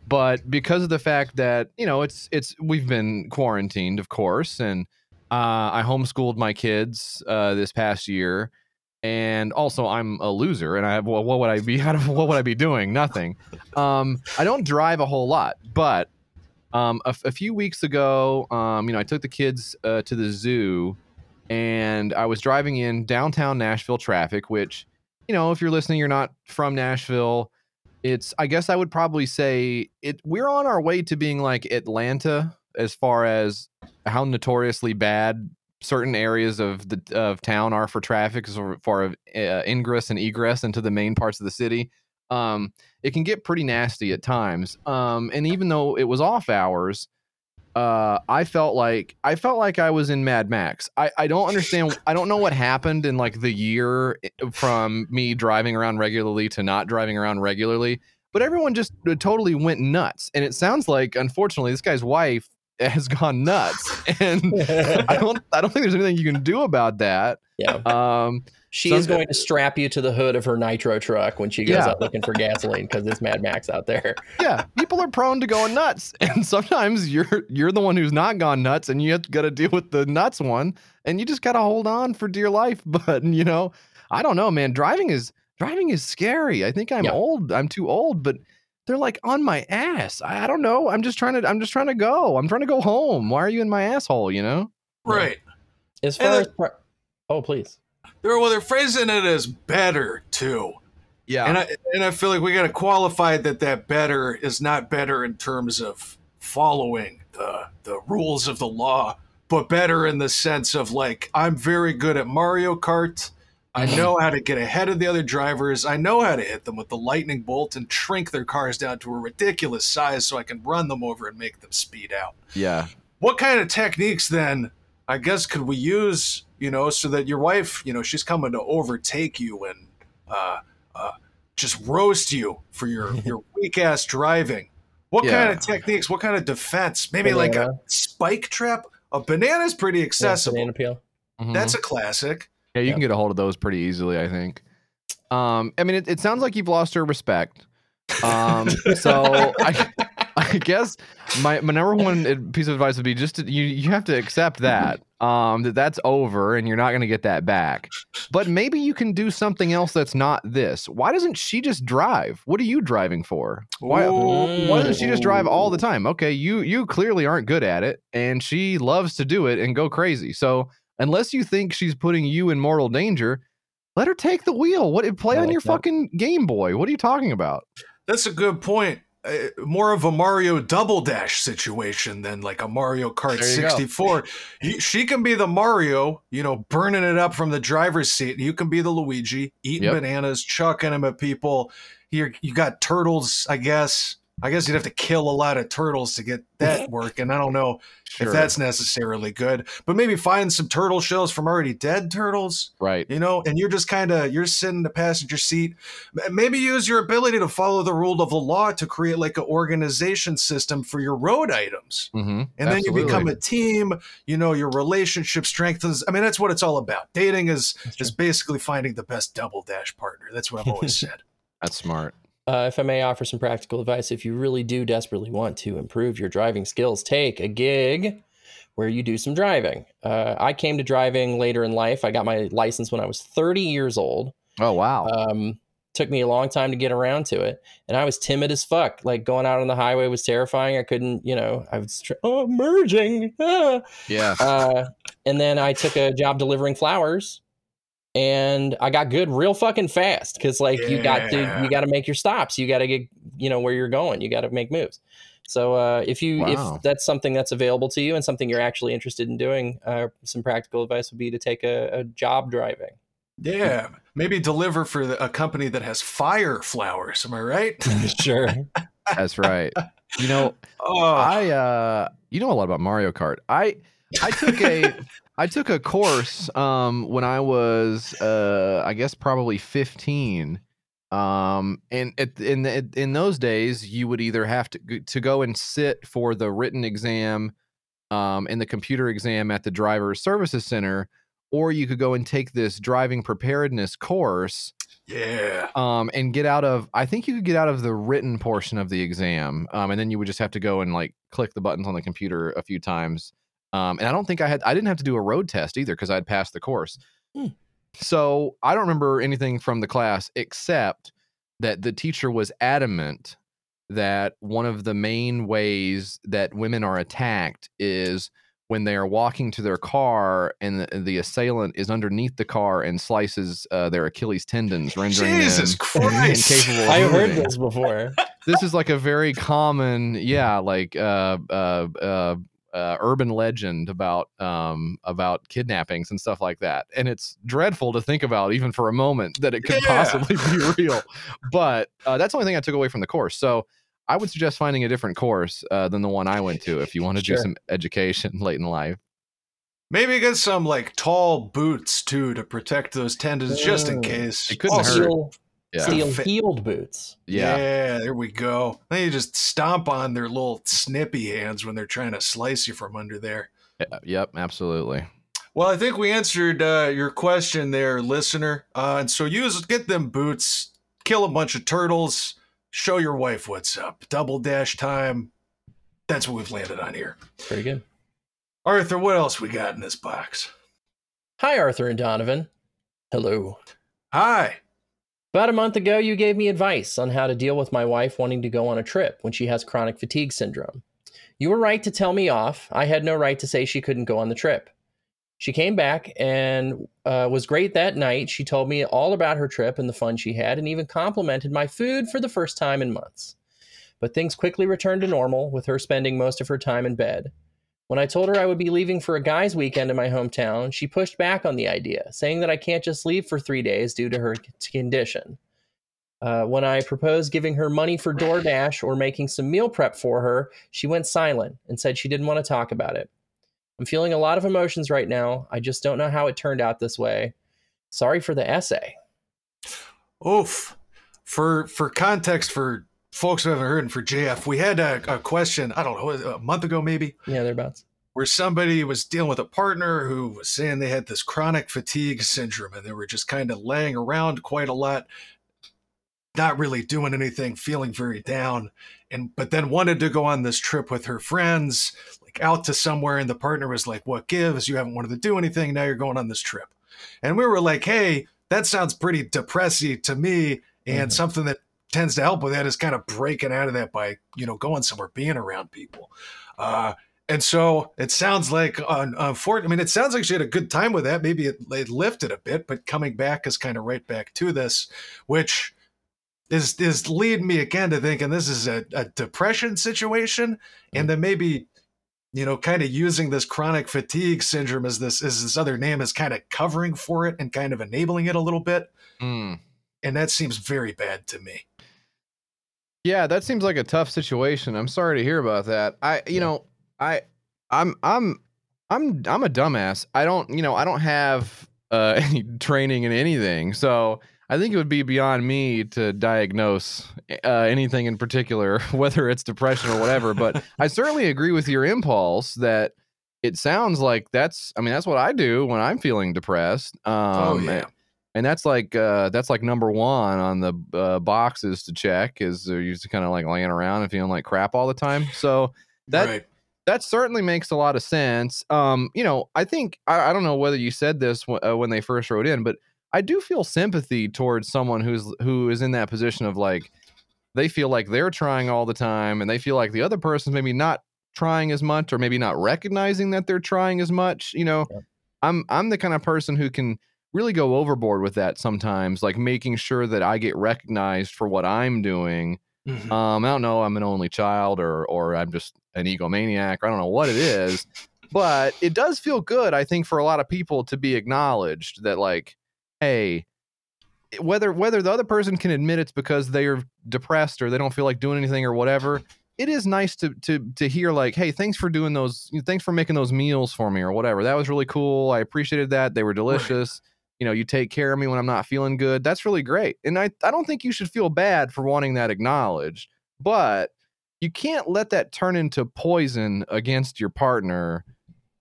[0.07, 4.59] But because of the fact that you know it's it's we've been quarantined, of course,
[4.59, 4.85] and
[5.31, 8.51] uh, I homeschooled my kids uh, this past year,
[9.01, 11.79] and also I'm a loser, and I have well, what would I be?
[11.81, 12.93] Of what would I be doing?
[12.93, 13.35] Nothing.
[13.75, 16.09] Um, I don't drive a whole lot, but
[16.73, 20.15] um, a, a few weeks ago, um, you know, I took the kids uh, to
[20.15, 20.95] the zoo,
[21.49, 24.87] and I was driving in downtown Nashville traffic, which,
[25.27, 27.51] you know, if you're listening, you're not from Nashville.
[28.03, 30.21] It's I guess I would probably say it.
[30.23, 33.67] We're on our way to being like Atlanta as far as
[34.05, 35.49] how notoriously bad
[35.81, 40.19] certain areas of the of town are for traffic as far as uh, ingress and
[40.19, 41.89] egress into the main parts of the city.
[42.31, 44.77] Um, it can get pretty nasty at times.
[44.85, 47.07] Um, and even though it was off hours,
[47.75, 50.89] uh, I felt like I felt like I was in Mad Max.
[50.95, 51.99] I, I don't understand.
[52.07, 54.17] I don't know what happened in like the year
[54.51, 57.99] from me driving around regularly to not driving around regularly.
[58.31, 62.47] But everyone just uh, totally went nuts, and it sounds like, unfortunately, this guy's wife
[62.79, 64.53] has gone nuts, and
[65.09, 67.39] I don't I don't think there's anything you can do about that.
[67.57, 67.75] Yeah.
[67.85, 71.39] Um, She Some- is going to strap you to the hood of her nitro truck
[71.39, 71.91] when she goes Yeah.
[71.91, 74.15] out looking for gasoline because it's Mad Max out there.
[74.41, 78.37] yeah, people are prone to going nuts, and sometimes you're you're the one who's not
[78.37, 80.73] gone nuts, and you have got to deal with the nuts one,
[81.05, 82.81] and you just got to hold on for dear life.
[83.05, 83.71] But you know,
[84.11, 84.73] I don't know, man.
[84.73, 86.65] Driving is driving is scary.
[86.65, 87.11] I think I'm Yeah.
[87.13, 87.53] old.
[87.53, 88.35] I'm too old, but
[88.87, 90.21] they're like on my ass.
[90.21, 90.89] I, I don't know.
[90.89, 91.47] I'm just trying to.
[91.47, 92.35] I'm just trying to go.
[92.35, 93.29] I'm trying to go home.
[93.29, 94.33] Why are you in my asshole?
[94.33, 94.69] You know?
[95.05, 95.37] Right.
[96.03, 96.79] As far the- as par-
[97.29, 97.79] oh please,
[98.25, 100.73] They're well, they're phrasing it as better too.
[101.27, 101.45] Yeah.
[101.45, 104.89] And I and I feel like we got to qualify that that better is not
[104.89, 110.27] better in terms of following the the rules of the law, but better in the
[110.27, 113.29] sense of like I'm very good at Mario Kart.
[113.75, 113.95] I mm-hmm.
[113.95, 115.85] know how to get ahead of the other drivers.
[115.85, 118.97] I know how to hit them with the lightning bolt and shrink their cars down
[118.99, 122.33] to a ridiculous size so I can run them over and make them speed out.
[122.55, 122.87] yeah.
[123.19, 124.71] What kind of techniques then,
[125.07, 128.51] I guess, could we use, you know, so that your wife, you know, she's coming
[128.53, 129.87] to overtake you and
[130.27, 130.59] uh,
[130.95, 131.11] uh,
[131.55, 134.69] just roast you for your, your weak ass driving?
[135.09, 136.09] What kind of techniques?
[136.09, 137.13] What kind of defense?
[137.13, 138.85] Maybe like a spike trap?
[139.11, 140.55] a banana's pretty Yeah, accessible.
[140.55, 141.01] banana peel.
[141.39, 141.53] Mhm.
[141.53, 142.49] That's a classic.
[142.75, 142.93] Yeah, you Yeah.
[142.93, 144.61] can get a hold of those pretty easily, I think.
[145.31, 147.65] Um, I mean, it, it sounds like you've lost her respect.
[148.23, 149.87] Um, so I,
[150.37, 150.97] I guess
[151.41, 154.17] my my number one piece of advice would be just to, you you have to
[154.17, 157.89] accept that um that that's over and you're not going to get that back.
[158.31, 160.89] But maybe you can do something else that's not this.
[160.89, 162.41] Why doesn't she just drive?
[162.45, 163.63] What are you driving for?
[163.79, 166.05] Why why doesn't she just drive all the time?
[166.05, 169.73] Okay, you you clearly aren't good at it, and she loves to do it and
[169.73, 170.33] go crazy.
[170.33, 170.69] So
[170.99, 173.39] unless you think she's putting you in mortal danger,
[173.95, 174.91] let her take the wheel.
[174.91, 175.67] What play I on your that.
[175.67, 176.75] fucking Game Boy?
[176.75, 177.65] What are you talking about?
[178.07, 178.99] That's a good point.
[179.25, 183.61] Uh, more of a Mario Double Dash situation than like a Mario Kart There you
[183.63, 183.69] go.
[183.69, 184.23] 64.
[184.61, 188.37] You- she can be the Mario, you know, burning it up from the driver's seat.
[188.39, 189.93] You can be the Luigi, eating Yep.
[190.03, 191.71] bananas, chucking them at people.
[192.11, 194.17] Here, you got turtles, I guess.
[194.43, 197.31] I guess you'd have to kill a lot of turtles to get that working.
[197.31, 198.27] I don't know Sure.
[198.27, 203.05] if that's necessarily good, but maybe find some turtle shells from already dead turtles right.
[203.09, 205.75] you know and you're just kind of you're sitting in the passenger seat
[206.31, 209.43] maybe use your ability to follow the rule of the law to create like an
[209.45, 212.43] organization system for your road items Mm-hmm.
[212.57, 213.91] and then you become a team
[214.27, 217.99] you know your relationship strengthens i mean that's what it's all about dating is That's
[217.99, 221.23] is basically finding the best double dash partner that's what i've always said
[221.61, 222.13] That's smart.
[222.47, 225.77] Uh, if I may offer some practical advice, if you really do desperately want to
[225.77, 228.23] improve your driving skills, take a gig
[228.75, 229.85] where you do some driving.
[230.03, 232.05] Uh, I came to driving later in life.
[232.05, 234.33] I got my license when I was 30 years old.
[234.59, 235.07] Oh wow.
[235.07, 235.59] Um,
[235.93, 238.63] took me a long time to get around to it, and I was timid as
[238.63, 238.99] fuck.
[239.03, 240.77] Like going out on the highway was terrifying.
[240.77, 243.33] I couldn't, you know, I was oh merging.
[243.39, 243.81] ah.
[244.07, 244.35] yeah.
[244.39, 244.85] Uh,
[245.25, 247.41] and then I took a job delivering flowers,
[248.15, 251.87] and I got good real fucking fast because like you got to you got to
[251.87, 252.57] make your stops.
[252.57, 254.21] You got to get you know where you're going.
[254.21, 254.99] You got to make moves.
[255.47, 256.75] So uh, if you Wow.
[256.75, 260.07] if that's something that's available to you and something you're actually interested in doing, uh,
[260.23, 262.91] some practical advice would be to take a, a job driving.
[263.41, 267.83] yeah maybe deliver for the, a company that has fire flowers am i right
[268.21, 268.47] sure.
[269.13, 269.73] That's right.
[270.19, 273.37] You know, oh I uh you know a lot about Mario Kart.
[273.49, 273.75] I
[274.21, 274.93] I took a
[275.37, 280.59] I took a course um when I was uh I guess probably 15.
[281.11, 285.41] Um and it, in the, in those days you would either have to to go
[285.41, 287.51] and sit for the written exam
[288.11, 291.07] um and the computer exam at the driver services center
[291.51, 294.73] or you could go and take this driving preparedness course
[295.07, 298.39] yeah um, and get out of I think you could get out of the written
[298.39, 301.13] portion of the exam, um, and then you would just have to go and like
[301.31, 303.33] click the buttons on the computer a few times.
[303.75, 305.77] Um, and I don't think I had I didn't have to do a road test
[305.77, 306.97] either because I'd passed the course.
[307.35, 307.47] Hmm.
[307.95, 311.11] So I don't remember anything from the class except
[311.59, 313.37] that the teacher was adamant
[313.89, 318.31] that one of the main ways that women are attacked is
[318.67, 322.81] when they are walking to their car and the, the assailant is underneath the car
[322.81, 327.57] and slices uh, their Achilles tendons, rendering jesus them christ incapable of I've heard this
[327.57, 328.13] before.
[328.47, 331.87] This is like a very common, yeah, like uh, uh,
[332.75, 338.01] uh, urban legend about um, about kidnappings and stuff like that, and it's dreadful to
[338.01, 339.87] think about, even for a moment, that it could Yeah.
[340.03, 341.01] possibly be real.
[341.51, 343.35] But uh, that's the only thing I took away from the course.
[343.37, 343.65] So
[344.07, 346.93] I would suggest finding a different course uh, than the one I went to if
[346.93, 347.37] you want to Sure.
[347.37, 348.97] do some education late in life.
[349.89, 354.51] Maybe get some like tall boots too to protect those tendons, just in case.
[354.51, 355.09] It couldn't hurt.
[355.79, 356.25] Steel, Yeah, steel Fit.
[356.27, 357.17] heeled boots.
[357.27, 358.79] yeah, Yeah, there we go.
[358.89, 362.73] Then you just stomp on their little snippy hands when they're trying to slice you
[362.73, 363.49] from under there.
[363.79, 365.05] Yeah, yep, absolutely.
[365.53, 368.65] Well, I think we answered uh, your question there, listener.
[368.75, 370.71] Uh, and so use get them boots,
[371.05, 372.35] kill a bunch of turtles,
[372.71, 374.03] show your wife what's up.
[374.09, 375.31] Double dash time.
[376.07, 377.17] That's what we've landed on here.
[377.37, 377.81] Pretty good.
[378.65, 380.51] Arthur, what else we got in this box?
[381.39, 382.47] Hi, Arthur and Donovan.
[383.11, 383.59] Hello.
[384.13, 384.57] Hi.
[385.35, 388.17] About a month ago, you gave me advice on how to deal with my wife
[388.17, 390.81] wanting to go on a trip when she has chronic fatigue syndrome.
[391.37, 392.69] You were right to tell me off.
[392.71, 394.69] I had no right to say she couldn't go on the trip.
[395.37, 398.29] She came back and uh, was great that night.
[398.29, 401.51] She told me all about her trip and the fun she had, and even complimented
[401.51, 403.35] my food for the first time in months.
[403.99, 407.33] But things quickly returned to normal, with her spending most of her time in bed.
[407.87, 410.73] When I told her I would be leaving for a guy's weekend in my hometown,
[410.73, 413.93] she pushed back on the idea, saying that I can't just leave for three days
[413.93, 414.35] due to her
[414.71, 415.37] condition.
[416.21, 420.21] Uh, when I proposed giving her money for DoorDash or making some meal prep for
[420.21, 423.09] her, she went silent and said she didn't want to talk about it.
[423.77, 425.47] I'm feeling a lot of emotions right now.
[425.51, 427.33] I just don't know how it turned out this way.
[427.91, 428.95] Sorry for the essay.
[430.25, 430.77] Oof.
[431.23, 435.19] For for context, for folks who haven't heard, and for JF, we had a, a
[435.19, 435.71] question.
[435.75, 437.15] I don't know a month ago, maybe.
[437.25, 437.85] Yeah, thereabouts.
[438.13, 442.21] where somebody was dealing with a partner who was saying they had this chronic fatigue
[442.23, 445.07] syndrome and they were just kind of laying around quite a lot,
[446.37, 448.71] not really doing anything, feeling very down,
[449.09, 452.73] and but then wanted to go on this trip with her friends, like out to
[452.73, 454.67] somewhere, and the partner was like, "What gives?
[454.67, 455.73] You haven't wanted to do anything.
[455.73, 456.67] Now you're going on this trip,"
[457.23, 461.13] and we were like, "Hey." That sounds pretty depressing to me, and Mhm.
[461.13, 461.57] something that
[461.95, 464.57] tends to help with that is kind of breaking out of that by you know
[464.57, 466.11] going somewhere, being around people.
[466.57, 466.93] Uh,
[467.27, 470.47] and so it sounds like, uh, unfortunately, I mean, it sounds like she had a
[470.47, 471.23] good time with that.
[471.23, 474.51] Maybe it, it lifted a bit, but coming back is kind of right back to
[474.51, 474.87] this,
[475.25, 475.73] which
[476.51, 480.59] is is leading me again to thinking this is a, a depression situation,
[480.93, 481.67] and then maybe
[482.33, 486.01] you know, kind of using this chronic fatigue syndrome as this as this other name
[486.01, 489.59] is kind of covering for it and kind of enabling it a little bit, Mm.
[490.03, 491.61] and that seems very bad to me.
[493.05, 494.75] Yeah, that seems like a tough situation.
[494.75, 495.95] I'm sorry to hear about that.
[496.01, 496.39] I, you Yeah.
[496.39, 496.65] know,
[496.99, 497.21] I,
[497.69, 498.39] I'm, I'm,
[498.89, 500.07] I'm, I'm a dumbass.
[500.15, 504.73] I don't, you know, I don't have uh, any training in anything, so I think
[504.73, 507.07] it would be beyond me to diagnose
[507.43, 510.33] uh, anything in particular, whether it's depression or whatever.
[510.33, 512.93] But I certainly agree with your impulse that
[513.43, 514.73] it sounds like that's.
[514.75, 516.97] I mean, that's what I do when I'm feeling depressed.
[517.05, 517.85] Um, oh yeah,
[518.35, 522.65] and that's like uh, that's like number one on the uh, boxes to check is
[522.65, 525.25] they're just kind of like laying around and feeling like crap all the time.
[525.33, 525.73] So
[526.09, 526.45] that right.
[526.85, 528.63] that certainly makes a lot of sense.
[528.69, 531.77] Um, you know, I think I, I don't know whether you said this w- uh,
[531.77, 532.75] when they first wrote in, but
[533.13, 536.91] I do feel sympathy towards someone who's who is in that position of like
[537.55, 540.53] they feel like they're trying all the time and they feel like the other person's
[540.53, 541.03] maybe not
[541.37, 544.51] trying as much or maybe not recognizing that they're trying as much.
[544.53, 544.99] You know, Yeah.
[545.41, 546.99] I'm I'm the kind of person who can
[547.35, 551.65] really go overboard with that sometimes, like making sure that I get recognized for what
[551.65, 552.59] I'm doing.
[552.87, 553.11] Mhm.
[553.11, 556.87] Um, I don't know, I'm an only child or or I'm just an egomaniac, or
[556.87, 557.85] I don't know what it is,
[558.31, 562.03] but it does feel good, I think, for a lot of people to be acknowledged
[562.03, 562.55] that like,
[563.01, 563.45] hey,
[564.39, 568.05] whether whether the other person can admit it's because they're depressed or they don't feel
[568.05, 569.21] like doing anything or whatever,
[569.57, 572.91] it is nice to to to hear like, hey, thanks for doing those, thanks for
[572.91, 574.43] making those meals for me or whatever.
[574.43, 575.31] That was really cool.
[575.31, 576.13] I appreciated that.
[576.13, 577.01] They were delicious.
[577.39, 579.23] You know, you take care of me when I'm not feeling good.
[579.23, 579.97] That's really great.
[580.03, 583.91] And I I don't think you should feel bad for wanting that acknowledged, but
[584.41, 588.05] you can't let that turn into poison against your partner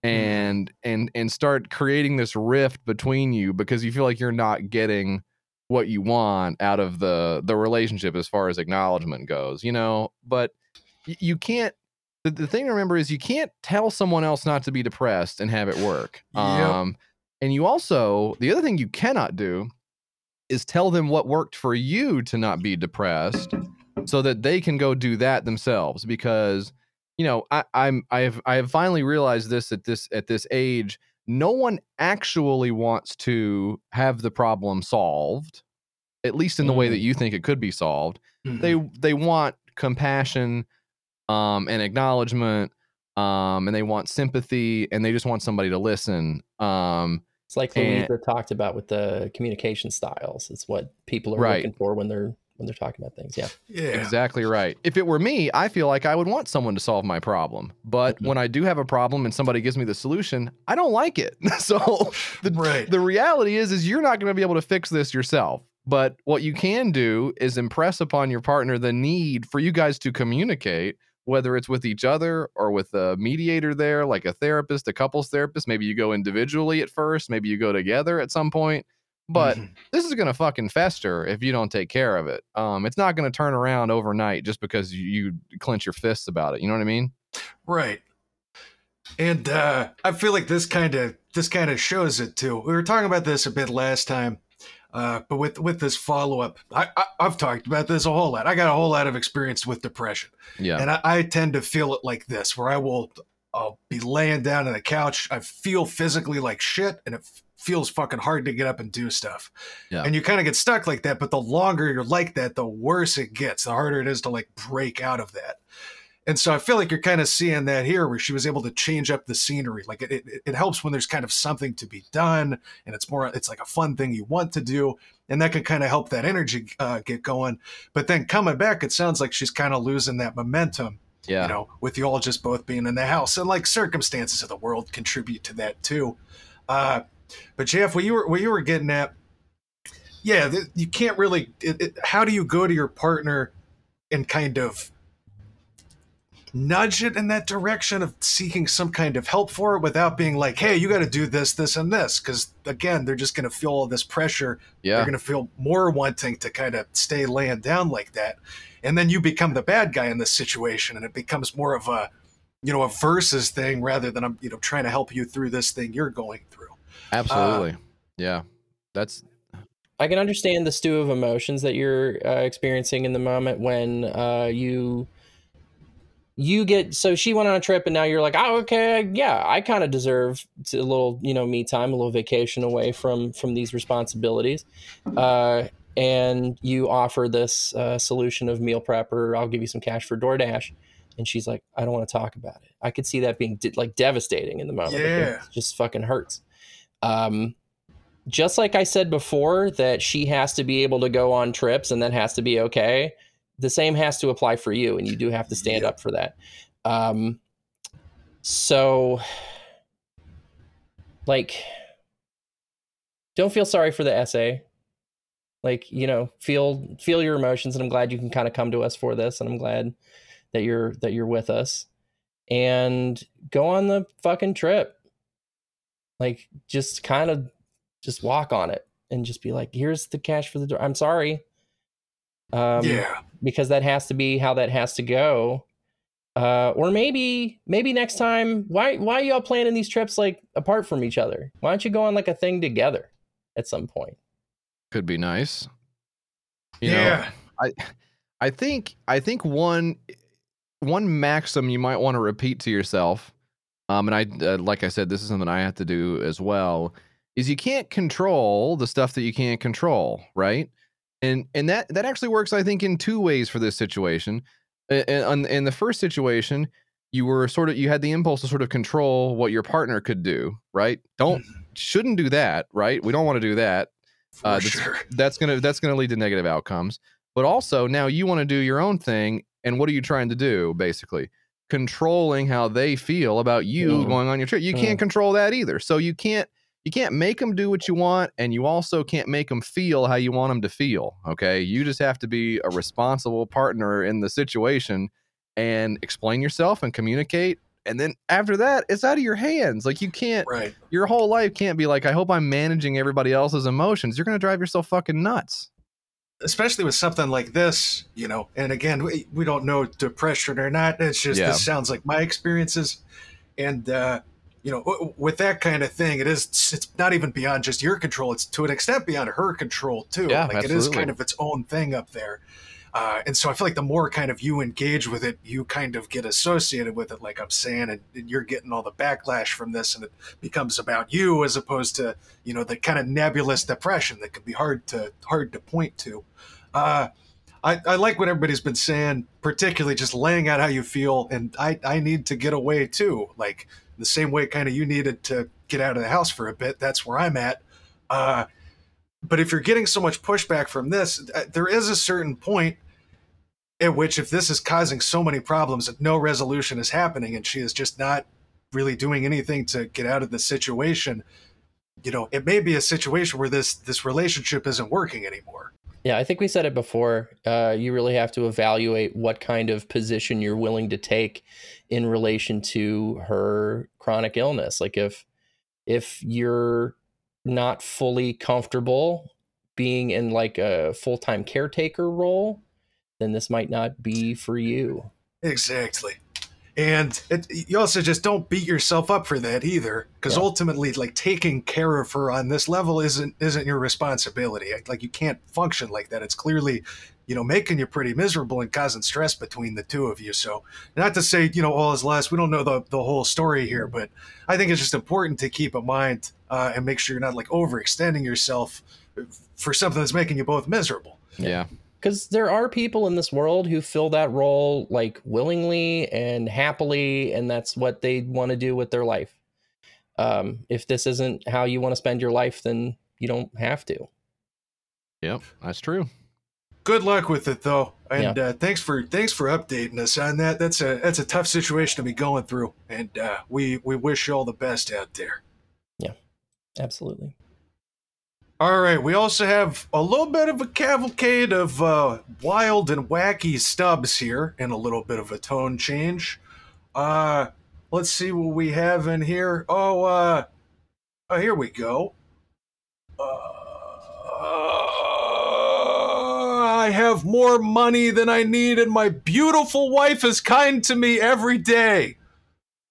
[0.04, 4.68] and and and start creating this rift between you because you feel like you're not
[4.68, 5.22] getting
[5.68, 10.10] what you want out of the the relationship as far as acknowledgement goes you know
[10.26, 10.50] but
[11.06, 11.74] you can't
[12.22, 15.40] the, the thing to remember is you can't tell someone else not to be depressed
[15.40, 16.44] and have it work Yep.
[16.44, 16.96] um
[17.44, 19.68] and you also the other thing you cannot do
[20.48, 23.52] is tell them what worked for you to not be depressed
[24.06, 26.72] so that they can go do that themselves because
[27.18, 30.46] you know I, i'm i have i have finally realized this at this at this
[30.50, 35.62] age no one actually wants to have the problem solved
[36.24, 38.60] at least in the way that you think it could be solved Mhm.
[38.60, 40.66] they they want compassion
[41.28, 42.72] um and acknowledgement
[43.16, 47.76] um and they want sympathy and they just want somebody to listen um It's like
[47.76, 50.50] And- Louisa talked about with the communication styles.
[50.50, 51.56] It's what people are Right.
[51.64, 53.36] looking for when they're when they're talking about things.
[53.36, 53.48] Yeah.
[53.68, 53.88] yeah.
[54.00, 54.78] Exactly right.
[54.84, 57.72] If it were me, I feel like I would want someone to solve my problem.
[57.84, 58.28] But Mhm.
[58.28, 61.18] when I do have a problem and somebody gives me the solution, I don't like
[61.18, 61.36] it.
[61.58, 61.78] so
[62.44, 62.88] the, Right.
[62.88, 65.62] the reality is is you're not going to be able to fix this yourself.
[65.84, 69.98] But what you can do is impress upon your partner the need for you guys
[69.98, 74.88] to communicate, whether it's with each other or with a mediator there, like a therapist,
[74.88, 75.66] a couples therapist.
[75.66, 78.84] Maybe you go individually at first, maybe you go together at some point.
[79.30, 79.70] But Mhm.
[79.90, 82.44] this is going to fucking fester if you don't take care of it.
[82.54, 86.28] Um, it's not going to turn around overnight just because you, you clench your fists
[86.28, 86.60] about it.
[86.60, 87.12] You know what I mean?
[87.66, 88.02] Right.
[89.18, 92.56] And uh, I feel like this kind of this kind of shows it too.
[92.58, 94.38] We were talking about this a bit last time,
[94.94, 98.30] uh, but with with this follow up, I, I I've talked about this a whole
[98.32, 98.46] lot.
[98.46, 100.78] I got a whole lot of experience with depression, Yeah.
[100.80, 103.12] and I, I tend to feel it like this, where I will
[103.52, 107.42] I'll be laying down on the couch, I feel physically like shit, and it f-
[107.56, 109.50] feels fucking hard to get up and do stuff.
[109.90, 110.02] Yeah.
[110.04, 112.66] And you kind of get stuck like that, but the longer you're like that, the
[112.66, 113.64] worse it gets.
[113.64, 115.56] The harder it is to like break out of that.
[116.26, 118.62] And so I feel like you're kind of seeing that here, where she was able
[118.62, 119.84] to change up the scenery.
[119.86, 123.10] Like it, it, it helps when there's kind of something to be done, and it's
[123.10, 124.96] more, it's like a fun thing you want to do,
[125.28, 127.58] and that can kind of help that energy uh, get going.
[127.92, 131.42] But then coming back, it sounds like she's kind of losing that momentum yeah.
[131.42, 134.48] you know, with you all just both being in the house, and like circumstances of
[134.48, 136.16] the world contribute to that too.
[136.68, 137.02] Uh,
[137.56, 139.14] but Jeff, what you were what you were getting at,
[140.22, 141.50] yeah, you can't really.
[141.60, 143.52] It, it, how do you go to your partner
[144.10, 144.90] and kind of
[146.54, 150.36] nudge it in that direction of seeking some kind of help for it without being
[150.36, 152.20] like, hey, you got to do this, this, and this.
[152.20, 154.60] Because again, they're just going to feel all this pressure.
[154.82, 154.96] Yeah.
[154.96, 158.36] They're going to feel more wanting to kind of stay laying down like that.
[158.84, 161.88] And then you become the bad guy in this situation, and it becomes more of
[161.88, 162.10] a,
[162.62, 165.50] you know, a versus thing rather than I'm, you know, trying to help you through
[165.50, 166.68] this thing you're going through.
[167.10, 167.76] Absolutely.
[168.16, 168.42] yeah.
[168.92, 169.24] That's
[169.98, 174.04] I can understand the stew of emotions that you're uh, experiencing in the moment when
[174.04, 175.06] uh, you
[176.36, 179.42] you get so she went on a trip and now you're like oh okay yeah
[179.46, 183.32] i kind of deserve a little you know me time a little vacation away from
[183.32, 184.64] from these responsibilities.
[185.16, 185.64] Uh,
[185.96, 190.16] and you offer this uh, solution of meal prepper i'll give you some cash for
[190.16, 190.72] doordash.
[191.18, 192.72] And she's like i don't want to talk about it.
[192.82, 195.04] I could see that being de- like devastating in the moment.
[195.04, 195.34] Yeah.
[195.34, 196.42] it just fucking hurts.
[197.02, 197.54] Um
[198.26, 201.90] just like i said before that she has to be able to go on trips
[201.90, 203.12] and that has to be okay
[203.58, 206.10] the same has to apply for you and you do have to stand up for
[206.10, 206.36] that.
[206.84, 207.40] Um
[208.42, 209.20] so
[211.26, 211.62] like
[213.36, 214.62] don't feel sorry for the essay.
[215.62, 218.70] Like you know feel feel your emotions and i'm glad you can kind of come
[218.72, 219.94] to us for this and i'm glad
[220.54, 221.86] that you're that you're with us.
[222.50, 224.96] And go on the fucking trip.
[226.18, 227.50] Like just kind of
[228.00, 230.80] just walk on it and just be like here's the cash for the door.
[230.80, 231.42] I'm sorry
[232.54, 233.20] um yeah.
[233.42, 235.66] because that has to be how that has to go.
[236.36, 241.04] Uh, or maybe maybe next time, why why y'all planning these trips like apart from
[241.04, 241.52] each other?
[241.60, 243.10] Why don't you go on like a thing together
[243.56, 244.16] at some point?
[244.94, 245.68] could be nice.
[246.80, 247.30] You know, yeah.
[248.40, 249.96] I think I think one
[250.80, 253.32] one maxim you might want to repeat to yourself,
[253.88, 256.40] um, and I uh, like I said, this is something I have to do as
[256.40, 256.94] well.
[257.36, 260.70] Is you can't control the stuff that you can't control, right?
[261.24, 264.42] And and that that actually works, I think, in two ways for this situation.
[264.90, 266.68] In, in, the first situation,
[267.10, 270.00] you were sort of you had the impulse to sort of control what your partner
[270.00, 271.00] could do, right?
[271.16, 271.42] Don't
[271.74, 273.02] shouldn't do that, right?
[273.02, 273.88] We don't want to do that
[274.42, 274.98] uh, that's, sure.
[275.10, 276.98] that's gonna that's gonna lead to negative outcomes.
[277.34, 280.28] But also now you want to do your own thing, and what are you trying
[280.30, 280.74] to do?
[280.74, 281.30] Basically,
[281.70, 284.08] controlling how they feel about you Mm.
[284.08, 284.62] going on your trip.
[284.62, 284.80] You Mm.
[284.80, 285.78] can't control that either.
[285.78, 286.48] So you can't
[286.84, 290.06] you can't make them do what you want, and you also can't make them feel
[290.06, 291.16] how you want them to feel.
[291.26, 295.08] Okay, you just have to be a responsible partner in the situation
[295.56, 297.58] and explain yourself and communicate.
[297.86, 299.84] And then after that, it's out of your hands.
[299.86, 300.74] Like you can't Right.
[300.90, 304.16] your whole life can't be like, I hope I'm managing everybody else's emotions.
[304.16, 305.70] You're going to drive yourself fucking nuts.
[306.42, 310.68] especially with something like this, you know, and again, we, we don't know depression or
[310.68, 311.00] not.
[311.00, 311.46] It's just, Yeah.
[311.48, 312.98] this sounds like my experiences.
[313.56, 314.20] And, uh,
[314.64, 317.96] you know, with that kind of thing, it is, it's not even beyond just your
[317.96, 318.32] control.
[318.32, 320.26] It's to an extent beyond her control too.
[320.30, 322.40] Yeah, like it is kind of its own thing up there.
[322.94, 325.64] Uh, and so I feel like the more kind of you engage with it, you
[325.64, 328.92] kind of get associated with it, like I'm saying, and, and you're getting all the
[328.92, 332.98] backlash from this, and it becomes about you as opposed to you know the kind
[332.98, 336.24] of nebulous depression that can be hard to hard to point to.
[336.72, 337.08] Uh,
[337.62, 341.54] I, I like what everybody's been saying, particularly just laying out how you feel, and
[341.58, 343.66] I I need to get away too, like
[343.98, 346.54] the same way kind of you needed to get out of the house for a
[346.54, 346.78] bit.
[346.78, 347.62] That's where I'm at.
[348.10, 348.46] Uh,
[349.22, 352.76] but if you're getting so much pushback from this, uh, there is a certain point
[353.80, 357.46] at which, if this is causing so many problems that no resolution is happening, and
[357.46, 358.26] she is just not
[358.72, 361.22] really doing anything to get out of the situation,
[362.02, 365.73] you know, it may be a situation where this this relationship isn't working anymore.
[366.04, 367.30] Yeah, I think we said it before.
[367.46, 371.42] Uh, you really have to evaluate what kind of position you're willing to take
[371.88, 374.80] in relation to her chronic illness.
[374.80, 375.24] Like if
[375.86, 376.94] if you're
[377.44, 379.30] not fully comfortable
[379.76, 382.62] being in like a full-time caretaker role,
[383.18, 385.10] then this might not be for you.
[385.42, 386.14] Exactly.
[386.76, 390.42] And it, you also just don't beat yourself up for that either, because Yeah.
[390.42, 394.72] ultimately, like taking care of her on this level isn't isn't your responsibility.
[394.88, 396.22] Like you can't function like that.
[396.22, 396.82] It's clearly,
[397.26, 400.32] you know, making you pretty miserable and causing stress between the two of you.
[400.32, 400.64] So,
[400.96, 402.32] not to say you know all is lost.
[402.32, 404.10] We don't know the the whole story here, but
[404.48, 407.34] I think it's just important to keep in mind uh, and make sure you're not
[407.34, 408.82] like overextending yourself
[409.54, 411.18] for something that's making you both miserable.
[411.38, 411.66] Yeah.
[412.04, 417.32] Because there are people in this world who fill that role like willingly and happily
[417.32, 419.34] and that's what they want to do with their life
[420.18, 423.84] um, if this isn't how you want to spend your life then you don't have
[423.86, 424.06] to
[425.22, 425.40] Yep.
[425.62, 426.10] That's true.
[426.84, 430.58] good luck with it though and uh, thanks for thanks for updating us on that
[430.58, 434.28] that's a that's a tough situation to be going through and uh, we we wish
[434.28, 435.42] you all the best out there
[435.98, 436.12] Yeah.
[436.78, 437.34] absolutely
[438.60, 443.08] all right we also have a little bit of a cavalcade of uh, wild and
[443.08, 446.40] wacky stubs here and a little bit of a tone change
[446.94, 447.46] Uh,
[447.90, 449.64] let's see what we have in here.
[449.68, 450.44] Oh, uh,
[451.30, 452.14] oh, here we go.
[453.18, 453.24] Uh,
[456.66, 461.20] I have more money than I need, and my beautiful wife is kind to me
[461.20, 462.16] every day.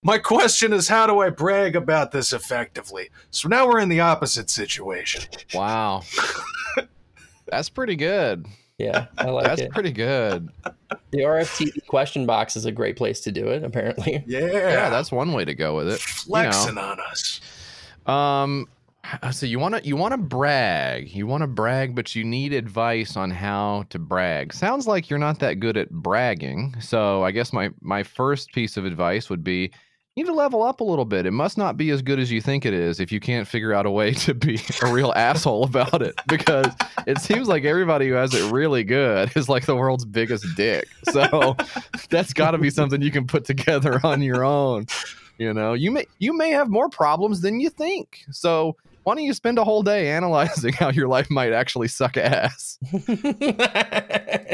[0.04, 3.10] My question is, how do I brag about this effectively?
[3.32, 5.24] So now we're in the opposite situation.
[5.54, 6.04] Wow.
[7.48, 8.46] That's pretty good.
[8.80, 9.72] Yeah, I like That's it.
[9.72, 10.50] pretty good.
[11.12, 13.64] The RFT question box is a great place to do it.
[13.64, 16.00] Apparently, Yeah, Yeah, that's one way to go with it.
[16.00, 17.40] flexing on us.
[18.08, 18.68] Um,
[19.32, 22.52] so you want to you want to brag, you want to brag, but you need
[22.52, 24.54] advice on how to brag.
[24.54, 26.76] Sounds like you're not that good at bragging.
[26.82, 29.72] So I guess my my first piece of advice would be
[30.16, 31.26] you need to level up a little bit.
[31.26, 33.74] It must not be as good as you think it is if you can't figure
[33.74, 36.14] out a way to be a real asshole about it.
[36.28, 36.68] Because
[37.08, 40.88] it seems like everybody who has it really good is like the world's biggest dick.
[41.12, 41.56] So
[42.10, 44.86] that's got to be something you can put together on your own.
[45.40, 48.24] You know, you may you may have more problems than you think.
[48.32, 52.18] So why don't you spend a whole day analyzing how your life might actually suck
[52.18, 52.78] ass?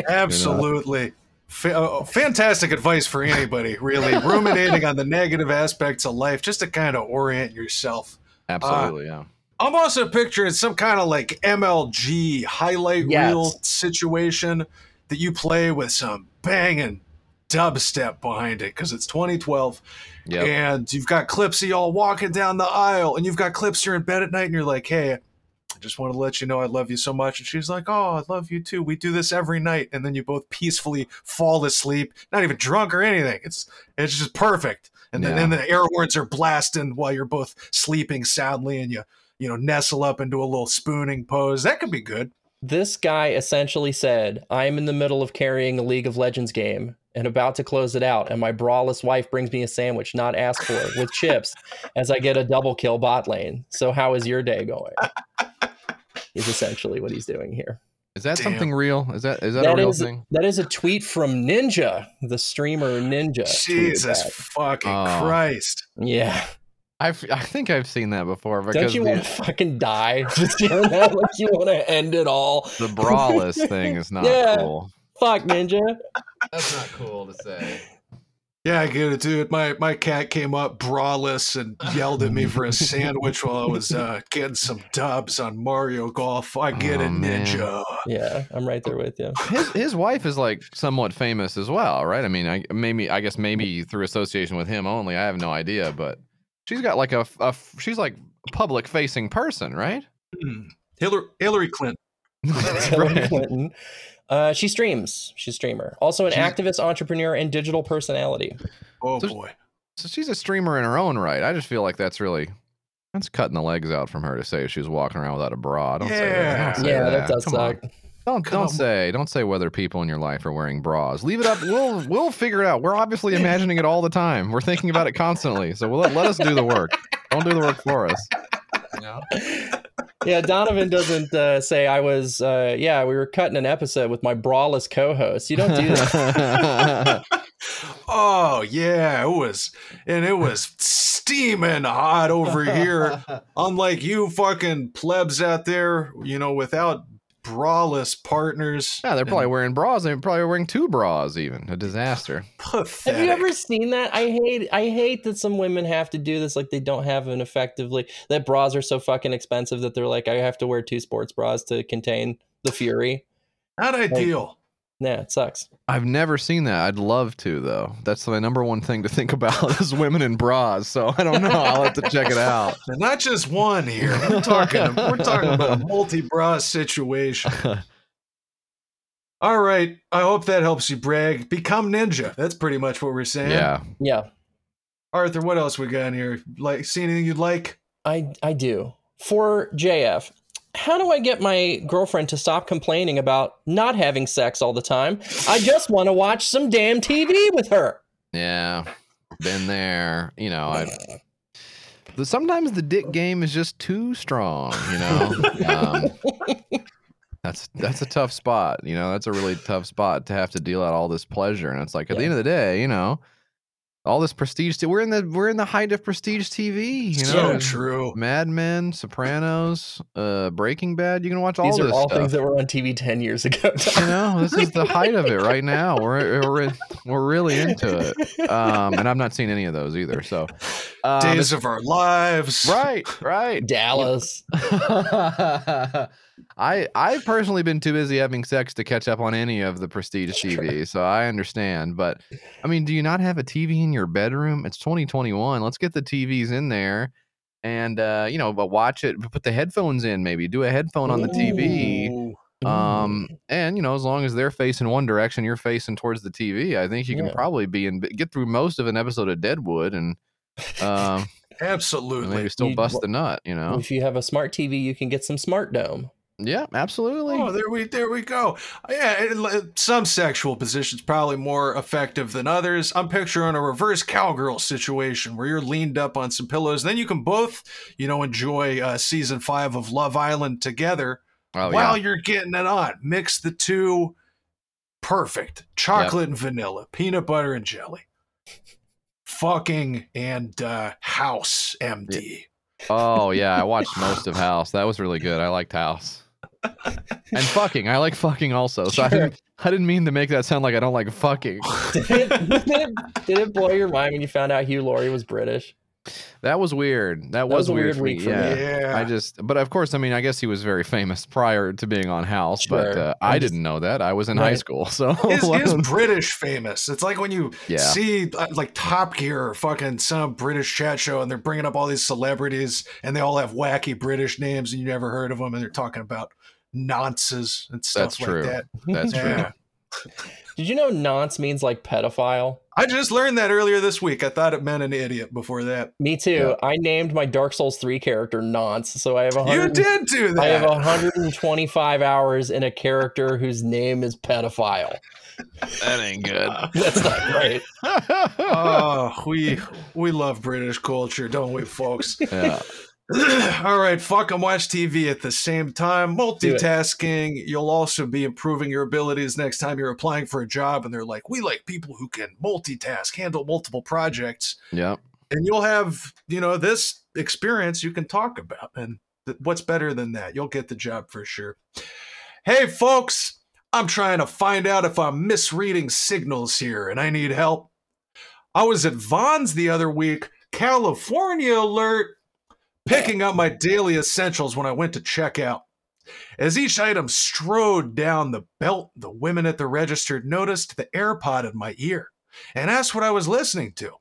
[0.07, 1.09] Absolutely.
[1.09, 1.28] Fa- uh,
[1.65, 4.13] Uh, fantastic advice for anybody, really.
[4.27, 8.17] Ruminating on the negative aspects of life just to kind of orient yourself.
[8.47, 9.23] Uh, Absolutely, yeah.
[9.59, 13.27] I'm also picturing some kind of like MLG highlight Yes.
[13.27, 14.65] reel situation
[15.09, 17.01] that you play with some banging
[17.49, 19.81] dubstep behind it because it's 2012
[20.27, 20.45] Yep.
[20.45, 23.95] and you've got clips of y'all walking down the aisle and you've got clips you're
[23.95, 25.17] in bed at night and you're like, hey,
[25.75, 27.39] I just want to let you know I love you so much.
[27.39, 28.81] And she's like, oh, I love you too.
[28.83, 29.89] We do this every night.
[29.93, 33.39] And then you both peacefully fall asleep, not even drunk or anything.
[33.43, 34.91] It's it's just perfect.
[35.13, 39.03] And then and the air horns are blasting while you're both sleeping soundly and you
[39.37, 41.63] you know nestle up into a little spooning pose.
[41.63, 42.31] That could be good.
[42.61, 46.95] this guy essentially said, "I'm in the middle of carrying a League of Legends game
[47.19, 50.35] and about to close it out, and my braless wife brings me a sandwich not
[50.35, 51.53] asked for with chips
[51.95, 53.65] as I get a double kill bot lane.
[53.69, 54.93] So how is your day going?"
[56.35, 57.81] Is essentially what he's doing here.
[58.15, 58.43] Is that Damn.
[58.45, 59.07] something real?
[59.13, 60.25] Is that is that, a That real is thing?
[60.31, 63.45] that is a tweet from Ninja, the streamer Ninja.
[63.65, 64.23] Jesus
[64.55, 65.19] fucking Oh.
[65.21, 65.85] Christ.
[65.97, 66.45] Yeah.
[67.01, 70.23] I've, I think I've seen that before because Don't you the, want to fucking die?
[70.35, 72.63] Just hearing that, like you want to end it all.
[72.77, 74.57] the braless thing is not Yeah.
[74.57, 74.91] cool.
[75.19, 75.81] Fuck Ninja.
[76.51, 77.81] That's not cool to say.
[78.65, 79.49] Yeah, I get it, dude.
[79.51, 83.65] My my cat came up braless and yelled at me for a sandwich while I
[83.65, 86.57] was uh, getting some dubs on Mario Golf.
[86.57, 87.45] I get Oh, it, man.
[87.45, 87.83] Ninja.
[88.05, 89.31] Yeah, I'm right there with you.
[89.47, 92.25] His his wife is like somewhat famous as well, right?
[92.25, 95.15] I mean, I maybe I guess maybe through association with him only.
[95.15, 96.19] I have no idea, but
[96.67, 98.17] she's got like a, a she's like
[98.51, 100.03] public facing person, right?
[100.43, 100.63] Hmm.
[100.99, 101.95] Hillary, Hillary Clinton.
[102.43, 103.71] Hillary Clinton.
[104.29, 105.33] Uh, she streams.
[105.35, 105.97] She's a streamer.
[106.01, 108.55] Also an She's- activist, entrepreneur, and digital personality.
[109.01, 109.51] Oh So- boy.
[109.97, 111.43] So she's a streamer in her own right.
[111.43, 112.47] I just feel like that's really
[113.13, 115.57] that's cutting the legs out from her to say she was walking around without a
[115.57, 115.97] bra.
[115.97, 116.75] Don't say that.
[116.75, 117.09] Don't say yeah, that.
[117.09, 117.81] that does Come on.
[117.81, 117.91] suck.
[118.25, 121.23] Don't Come don't say don't say whether people in your life are wearing bras.
[121.23, 121.61] Leave it up.
[121.63, 122.81] We'll we'll figure it out.
[122.81, 124.51] We're obviously imagining it all the time.
[124.51, 125.73] We're thinking about it constantly.
[125.73, 126.91] So we'll let, let us do the work.
[127.31, 128.27] Don't do the work for us.
[128.93, 129.21] You know?
[130.25, 132.41] Yeah, Donovan doesn't uh, say I was.
[132.41, 135.49] Uh, yeah, we were cutting an episode with my braless co-host.
[135.49, 137.23] You don't do that.
[138.07, 139.71] Oh yeah, it was,
[140.07, 143.23] and it was steaming hot over here.
[143.57, 147.03] Unlike you fucking plebs out there, you know, without
[147.43, 149.01] braless partners.
[149.03, 150.03] yeah, they're probably and wearing bras.
[150.03, 151.37] They're probably wearing two bras.
[151.37, 152.45] Even a disaster.
[152.57, 153.17] pathetic.
[153.17, 154.13] Have you ever seen that?
[154.13, 157.27] I hate I hate that some women have to do this like they don't have
[157.27, 160.81] an effectively that bras are so fucking expensive that they're like I have to wear
[160.81, 163.25] two sports bras to contain the fury.
[163.79, 164.58] Not ideal.
[165.01, 165.69] Yeah, it sucks.
[165.87, 166.81] I've never seen that.
[166.81, 167.95] I'd love to though.
[168.03, 170.87] That's my number one thing to think about is women in bras.
[170.87, 171.49] So I don't know.
[171.49, 172.77] I'll have to check it out.
[172.87, 174.11] And not just one here.
[174.29, 174.93] We're talking.
[174.95, 177.51] we're talking about a multi-bra situation.
[179.41, 179.97] All right.
[180.11, 181.47] I hope that helps you brag.
[181.49, 182.35] Become ninja.
[182.35, 183.51] That's pretty much what we're saying.
[183.51, 183.83] Yeah.
[183.99, 184.23] Yeah,
[185.13, 186.41] Arthur, what else we got in here?
[186.57, 187.79] Like, see anything you'd like?
[188.05, 188.93] I I do.
[189.23, 190.31] For JF,
[190.75, 194.81] how do I get my girlfriend to stop complaining about not having sex all the
[194.81, 195.19] time?
[195.47, 197.99] I just want to watch some damn TV with her.
[198.33, 198.85] Yeah,
[199.39, 200.33] been there.
[200.37, 200.87] You know, I.
[202.23, 204.73] Sometimes the dick game is just too strong.
[204.91, 205.31] You know,
[205.67, 206.55] um,
[207.43, 208.81] that's that's a tough spot.
[208.83, 211.71] You know, that's a really tough spot to have to deal out all this pleasure.
[211.71, 213.19] And it's like at the end of the day, you know,
[214.05, 214.77] all this prestige.
[214.77, 217.09] t- We're in the we're in the height of prestige TV.
[217.09, 218.13] You so know, true.
[218.15, 221.23] Mad Men, Sopranos, uh, Breaking Bad.
[221.23, 222.17] You can watch all These are this all stuff.
[222.19, 223.71] things that were on TV 10 years ago.
[223.99, 225.97] you know, this is the height of it right now.
[225.99, 226.71] We're we're
[227.05, 228.49] we're really into it.
[228.49, 230.23] Um, and I've not seen any of those either.
[230.23, 230.47] So,
[231.03, 232.65] um, Days of Our Lives.
[232.71, 233.65] right, right.
[233.65, 234.43] Dallas.
[236.57, 239.87] I I've personally been too busy having sex to catch up on any of the
[239.87, 241.95] prestige TV, so I understand.
[241.97, 242.21] But
[242.63, 244.65] I mean, do you not have a TV in your bedroom?
[244.65, 245.61] It's 2021.
[245.61, 247.11] Let's get the TVs in there,
[247.63, 249.15] and uh, you know, but watch it.
[249.31, 252.09] Put the headphones in, maybe do a headphone on the TV.
[252.09, 252.35] Ooh.
[252.67, 256.29] Um, and you know, as long as they're facing one direction, you're facing towards the
[256.29, 256.77] TV.
[256.77, 257.33] I think you can Yeah.
[257.33, 260.17] probably be in get through most of an episode of Deadwood and
[260.81, 261.25] um,
[261.61, 262.35] Absolutely.
[262.35, 263.41] maybe still You- bust the nut.
[263.45, 263.75] You know?
[263.79, 266.11] If you have a smart TV, you can get some Smart Dome.
[266.41, 267.35] Yeah, absolutely.
[267.35, 268.57] Oh, there we there we go.
[268.89, 272.93] Yeah, it- some sexual positions probably more effective than others.
[272.95, 276.83] I'm picturing a reverse cowgirl situation where you're leaned up on some pillows.
[276.83, 277.63] Then you can both,
[277.97, 281.19] you know, enjoy uh, season five of Love Island together
[281.53, 282.03] Oh while yeah.
[282.03, 282.93] you're getting it on.
[283.03, 284.15] Mix the two.
[285.01, 285.65] Perfect.
[285.75, 288.01] Chocolate and vanilla, peanut butter and jelly.
[289.25, 292.45] Fucking and uh, House MD.
[292.89, 294.71] Oh yeah, I watched most of House.
[294.71, 295.39] That was really good.
[295.41, 296.23] I liked House.
[296.63, 298.85] And fucking, I like fucking also.
[298.89, 301.59] So I didn't, I didn't mean to make that sound like I don't like fucking.
[301.93, 302.95] Did it, did, it,
[303.25, 305.75] did it blow your mind when you found out Hugh Laurie was British?
[306.41, 307.33] That was weird.
[307.33, 308.13] That, was, was a weird, weird for me.
[308.13, 308.55] week for yeah.
[308.55, 308.61] me.
[308.61, 308.97] Yeah.
[308.97, 311.85] I just, but of course, I mean, I guess he was very famous prior to
[311.87, 314.01] being on House, but uh, I'm I just- didn't know that.
[314.01, 316.87] I was in high school, so is, is British famous.
[316.89, 317.77] It's like when you Yeah.
[317.77, 321.75] see uh, like Top Gear or fucking some British chat show and they're bringing up
[321.75, 325.37] all these celebrities and they all have wacky British names and you never heard of
[325.37, 326.31] them and they're talking about
[326.75, 328.43] nonces and stuff That's like true.
[328.43, 328.65] that.
[328.87, 329.45] that's true.
[330.55, 332.57] Did you know nonce means like pedophile?
[332.75, 334.23] I just learned that earlier this week.
[334.23, 335.93] I thought it meant an idiot before that.
[335.99, 336.55] Me too.
[336.61, 340.33] I named my Dark Souls 3 character Nonce, so I have a You did do
[340.33, 340.43] that.
[340.43, 344.97] I have 125 hours in a character whose name is pedophile.
[345.61, 346.49] That ain't good.
[346.73, 347.61] That's not right.
[348.39, 349.59] oh, we
[349.93, 352.17] we love British culture, don't we, folks?
[352.19, 352.61] yeah.
[353.63, 356.15] All right, fuck and watch TV at the same time.
[356.15, 357.41] Multitasking.
[357.47, 361.03] You'll also be improving your abilities next time you're applying for a job and they're
[361.03, 364.57] like, we like people who can multitask, handle multiple projects.
[364.71, 364.97] Yeah.
[365.31, 368.69] And you'll have, you know, this experience you can talk about.
[368.75, 370.35] And th- what's better than that?
[370.35, 371.57] You'll get the job for sure.
[372.45, 373.39] Hey, folks,
[373.73, 377.71] I'm trying to find out if I'm misreading signals here and I need help.
[378.53, 382.17] I was at Vons the other week, California alert,
[382.89, 385.63] picking up my daily essentials when I went to check out.
[386.39, 391.49] As each item strode down the belt, the women at the register noticed the AirPod
[391.49, 392.09] in my ear
[392.55, 393.91] and asked what I was listening to.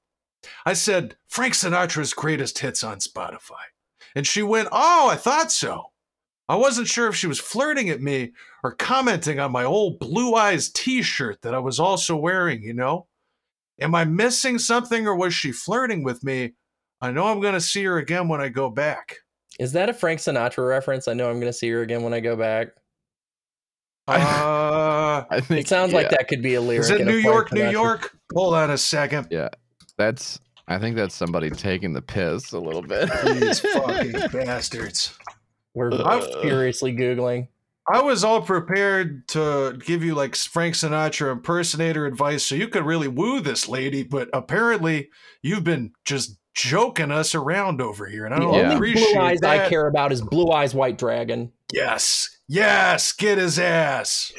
[0.65, 3.69] I said, Frank Sinatra's greatest hits on Spotify.
[4.15, 5.93] And she went, Oh, I thought so.
[6.49, 8.33] I wasn't sure if she was flirting at me
[8.65, 12.73] or commenting on my old Blue Eyes t shirt that I was also wearing, you
[12.73, 13.07] know?
[13.79, 16.55] Am I missing something or was she flirting with me?
[17.01, 19.17] I know I'm going to see her again when I go back.
[19.61, 21.09] Is that a Frank Sinatra reference?
[21.09, 22.69] I know I'm going to see her again when I go back.
[24.07, 26.81] Uh, I think It sounds like that could be a lyric.
[26.85, 28.17] is it New Frank York, New York?
[28.35, 29.29] Hold on a second.
[29.31, 29.49] Yeah,
[29.97, 30.39] That's.
[30.71, 33.09] I think that's somebody taking the piss a little bit.
[33.41, 35.17] These fucking bastards.
[35.75, 36.43] We're Uh.
[36.43, 37.49] furiously Googling.
[37.91, 42.85] I was all prepared to give you like Frank Sinatra impersonator advice so you could
[42.85, 45.09] really woo this lady, but apparently
[45.41, 48.63] you've been just joking us around over here, and I don't Yeah.
[48.63, 51.53] only appreciate blue eyes I care about is Blue Eyes White Dragon.
[51.73, 54.33] Yes, yes, get his ass.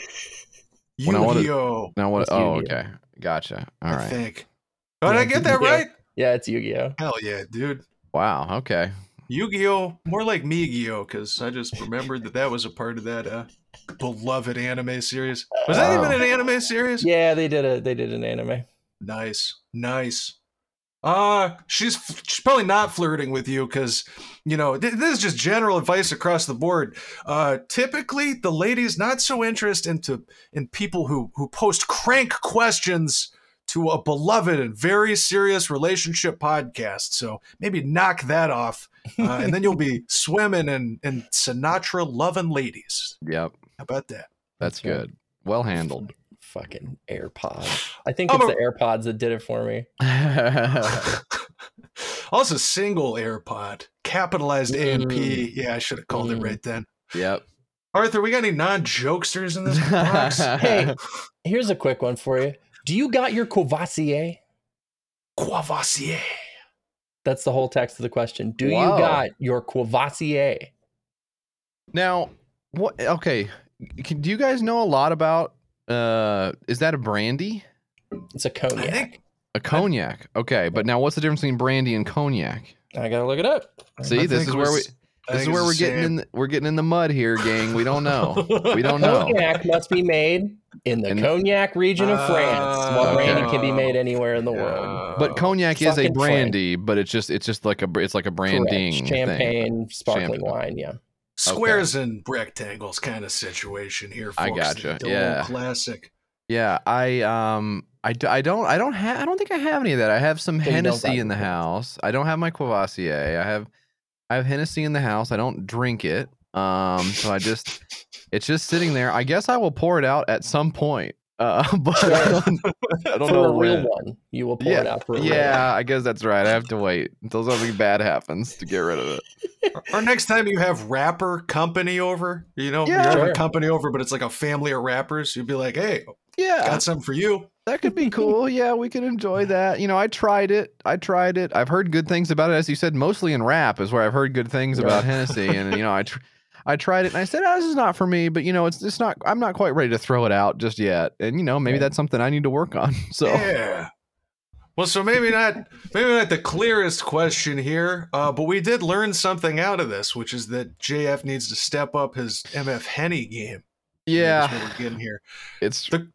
[1.06, 2.24] When I wanted- Yu-Gi-Oh, now what?
[2.24, 2.76] It's Oh, Yu-Gi-Oh.
[2.78, 2.88] okay.
[3.22, 3.68] Gotcha.
[3.82, 4.10] All I right.
[4.10, 4.48] think.
[5.02, 5.70] Oh, Did I get that Yeah.
[5.70, 5.88] right?
[6.18, 6.94] Yeah, it's Yu-Gi-Oh.
[7.00, 7.84] Hell yeah, dude.
[8.14, 8.58] Wow.
[8.58, 8.92] Okay.
[9.30, 13.28] Yu-Gi-Oh, more like Me-Gi-Oh, because I just remembered that that was a part of that
[13.28, 13.46] uh,
[14.00, 15.46] beloved anime series.
[15.68, 16.04] Was that Oh.
[16.04, 17.04] even an anime series?
[17.06, 18.64] Yeah, they did a they did an anime.
[19.00, 20.34] Nice, nice.
[21.02, 24.04] Uh, she's she's probably not flirting with you because
[24.43, 26.97] you know th- this is just general advice across the board.
[27.26, 33.32] Uh, typically the ladies not so interested into in people who who post crank questions
[33.68, 37.14] to a beloved and very serious relationship podcast.
[37.14, 42.50] So maybe knock that off, uh, and then you'll be swimming in in Sinatra loving
[42.50, 43.18] ladies.
[43.26, 43.54] Yep.
[43.78, 44.28] How about that?
[44.60, 45.02] That's That's right.
[45.02, 45.18] good.
[45.45, 46.14] Well handled.
[46.54, 47.91] Fucking AirPods.
[48.08, 49.86] I think I'm it's a- the AirPods that did it for me.
[52.32, 55.12] also, single AirPod, capitalized AMP.
[55.12, 55.52] Mm.
[55.56, 56.43] Yeah, I should have called it Mm.
[56.43, 56.86] right then.
[57.14, 57.43] yep.
[57.93, 60.38] Arthur, we got any non jokesters in this box?
[60.38, 60.93] Hey.
[61.43, 62.54] Here's a quick one for you.
[62.86, 64.36] Do you got your Courvoisier?
[65.38, 66.20] Courvoisier.
[67.26, 68.52] That's the whole text of the question.
[68.52, 68.93] Do Wow.
[68.95, 70.58] you got your Courvoisier?
[71.93, 72.30] Now,
[72.72, 73.00] what?
[73.00, 73.50] Okay,
[74.04, 75.54] can, do you guys know a lot about?
[75.90, 77.64] Uh, is that a brandy?
[78.34, 78.92] It's a cognac.
[78.92, 79.22] Think
[79.56, 80.30] A cognac.
[80.36, 82.76] Okay, but now what's the difference between brandy and cognac?
[82.96, 83.82] I gotta look it up.
[84.04, 84.82] See, I this is where we.
[85.32, 86.16] This is where we're getting in.
[86.16, 87.76] The, we're getting in the mud here, gang.
[87.76, 88.48] We don't know.
[88.76, 89.26] We don't know.
[89.28, 93.32] Cognac must be made in the In- cognac region of France, while Okay.
[93.32, 95.16] brandy can be made anywhere in the world.
[95.20, 98.16] But cognac is a Fucking brandy, but it's just it's just like a br- it's
[98.16, 98.70] like a branding Correct.
[98.72, 99.06] thing.
[99.06, 100.52] champagne, sparkling Champagne.
[100.52, 100.78] wine.
[100.80, 100.94] Yeah,
[101.40, 104.32] squares and rectangles kind of situation here.
[104.32, 104.38] Folks.
[104.38, 105.44] I gotcha, The yeah.
[105.46, 106.12] classic.
[106.48, 110.00] Yeah, I um I don't I don't have I don't think I have any of
[110.00, 110.10] that.
[110.10, 111.98] I have some So Hennessy in the house.
[112.02, 113.40] I don't have my Courvoisier.
[113.40, 113.68] I have
[114.30, 115.32] I have Hennessy in the house.
[115.32, 116.30] I don't drink it.
[116.54, 117.84] Um so I just
[118.32, 119.12] it's just sitting there.
[119.12, 121.14] I guess I will pour it out at some point.
[121.40, 122.60] Uh but I don't,
[123.08, 125.22] I don't for know a real one, you will pour it Yeah, out for a
[125.22, 126.46] yeah, I guess that's right.
[126.46, 129.24] I have to wait until something bad happens to get rid of it.
[129.94, 132.96] Or next time you have rapper company over, you know, Yeah.
[132.98, 133.32] you have Sure.
[133.32, 135.36] a company over, but it's like a family of rappers.
[135.36, 136.06] You'd be like, "Hey,
[136.38, 138.50] Yeah, got something for you." That could be cool.
[138.50, 139.80] Yeah, we could enjoy that.
[139.80, 140.74] You know, I tried it.
[140.86, 141.52] I tried it.
[141.56, 142.56] I've heard good things about it.
[142.56, 145.48] As you said, mostly in rap is where I've heard good things about Hennessy.
[145.48, 146.20] And you know, I tr-
[146.70, 148.30] I tried it and I said, oh, this is not for me.
[148.30, 149.18] But you know, it's it's not.
[149.26, 151.14] I'm not quite ready to throw it out just yet.
[151.20, 151.80] And you know, maybe Yeah.
[151.82, 152.94] that's something I need to work on.
[153.12, 153.90] So Yeah.
[154.78, 155.56] Well, so maybe not
[155.94, 160.16] maybe not the clearest question here, uh, but we did learn something out of this,
[160.16, 163.64] which is that JF needs to step up his MF Henny game.
[164.06, 165.22] That's yeah, what we're getting here.
[165.62, 166.10] it's The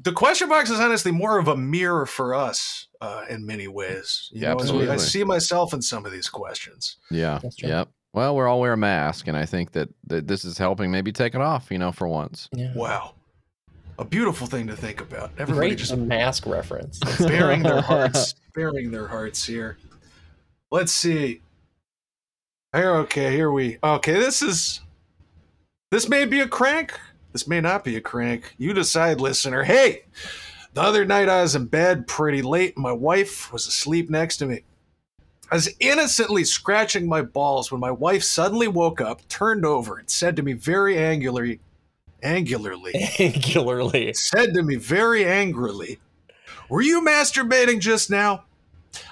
[0.00, 4.28] the question box is honestly more of a mirror for us uh, in many ways.
[4.32, 6.96] You Yeah, know, as we- I see myself in some of these questions.
[7.10, 7.88] yeah, yep.
[8.14, 11.10] Well, we're all wear a mask, and I think that, that this is helping maybe
[11.10, 11.66] take it off.
[11.70, 12.48] You know, for once.
[12.52, 12.72] Yeah.
[12.74, 13.14] Wow.
[13.98, 15.32] A beautiful thing to think about.
[15.36, 17.00] Everybody Great just mask reference.
[17.18, 19.78] bearing their hearts, bearing their hearts here.
[20.70, 21.40] Let's see.
[22.72, 23.78] Here, okay, here we.
[23.82, 24.80] Okay, this is.
[25.90, 26.98] This may be a crank.
[27.32, 28.54] This may not be a crank.
[28.58, 29.64] You decide, listener.
[29.64, 30.04] Hey,
[30.72, 32.76] the other night I was in bed pretty late.
[32.76, 34.62] and My wife was asleep next to me.
[35.50, 40.08] I was innocently scratching my balls when my wife suddenly woke up, turned over, and
[40.08, 41.60] said to me very angularly,
[42.22, 44.16] angularly, Angularly.
[44.16, 46.00] said to me very angrily,
[46.68, 48.44] Were you masturbating just now?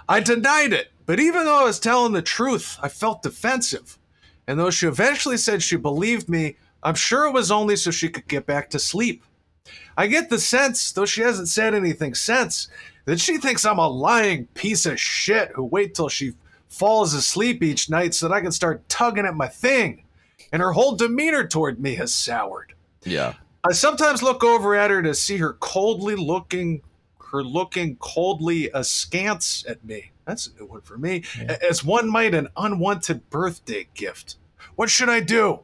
[0.08, 3.98] I denied it, but even though I was telling the truth, I felt defensive.
[4.46, 8.08] And though she eventually said she believed me, I'm sure it was only so she
[8.08, 9.22] could get back to sleep.
[9.96, 12.68] I get the sense, though she hasn't said anything since,
[13.04, 16.32] that she thinks I'm a lying piece of shit who wait till she
[16.68, 20.04] falls asleep each night so that I can start tugging at my thing.
[20.52, 22.74] And her whole demeanor toward me has soured.
[23.04, 23.34] Yeah.
[23.64, 26.82] I sometimes look over at her to see her coldly looking,
[27.30, 30.10] her looking coldly askance at me.
[30.24, 31.24] That's a new one for me.
[31.38, 31.56] Yeah.
[31.68, 34.36] As one might an unwanted birthday gift.
[34.76, 35.60] What should I do?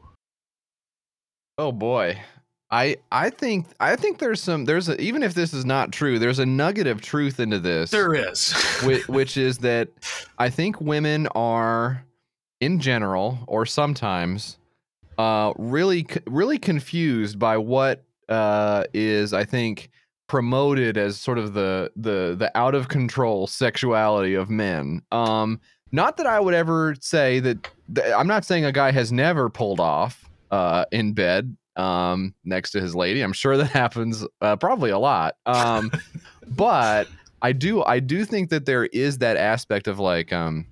[1.57, 2.19] Oh boy.
[2.71, 6.19] I I think I think there's some there's a even if this is not true,
[6.19, 7.89] there's a nugget of truth into this.
[7.89, 8.53] There is.
[8.83, 9.89] which, which is that
[10.37, 12.05] I think women are,
[12.59, 14.57] in general, or sometimes,
[15.17, 19.89] uh, really, really confused by what uh, is, I think,
[20.27, 25.01] promoted as sort of the the the out of control sexuality of men.
[25.11, 25.59] Um,
[25.91, 27.67] not that I would ever say that.
[27.95, 32.71] th- I'm not saying a guy has never pulled off uh, in bed um, next
[32.71, 33.21] to his lady.
[33.21, 35.35] I'm sure that happens uh, probably a lot.
[35.45, 35.91] Um,
[36.47, 37.07] but
[37.41, 40.65] I do I do think that there is that aspect of like um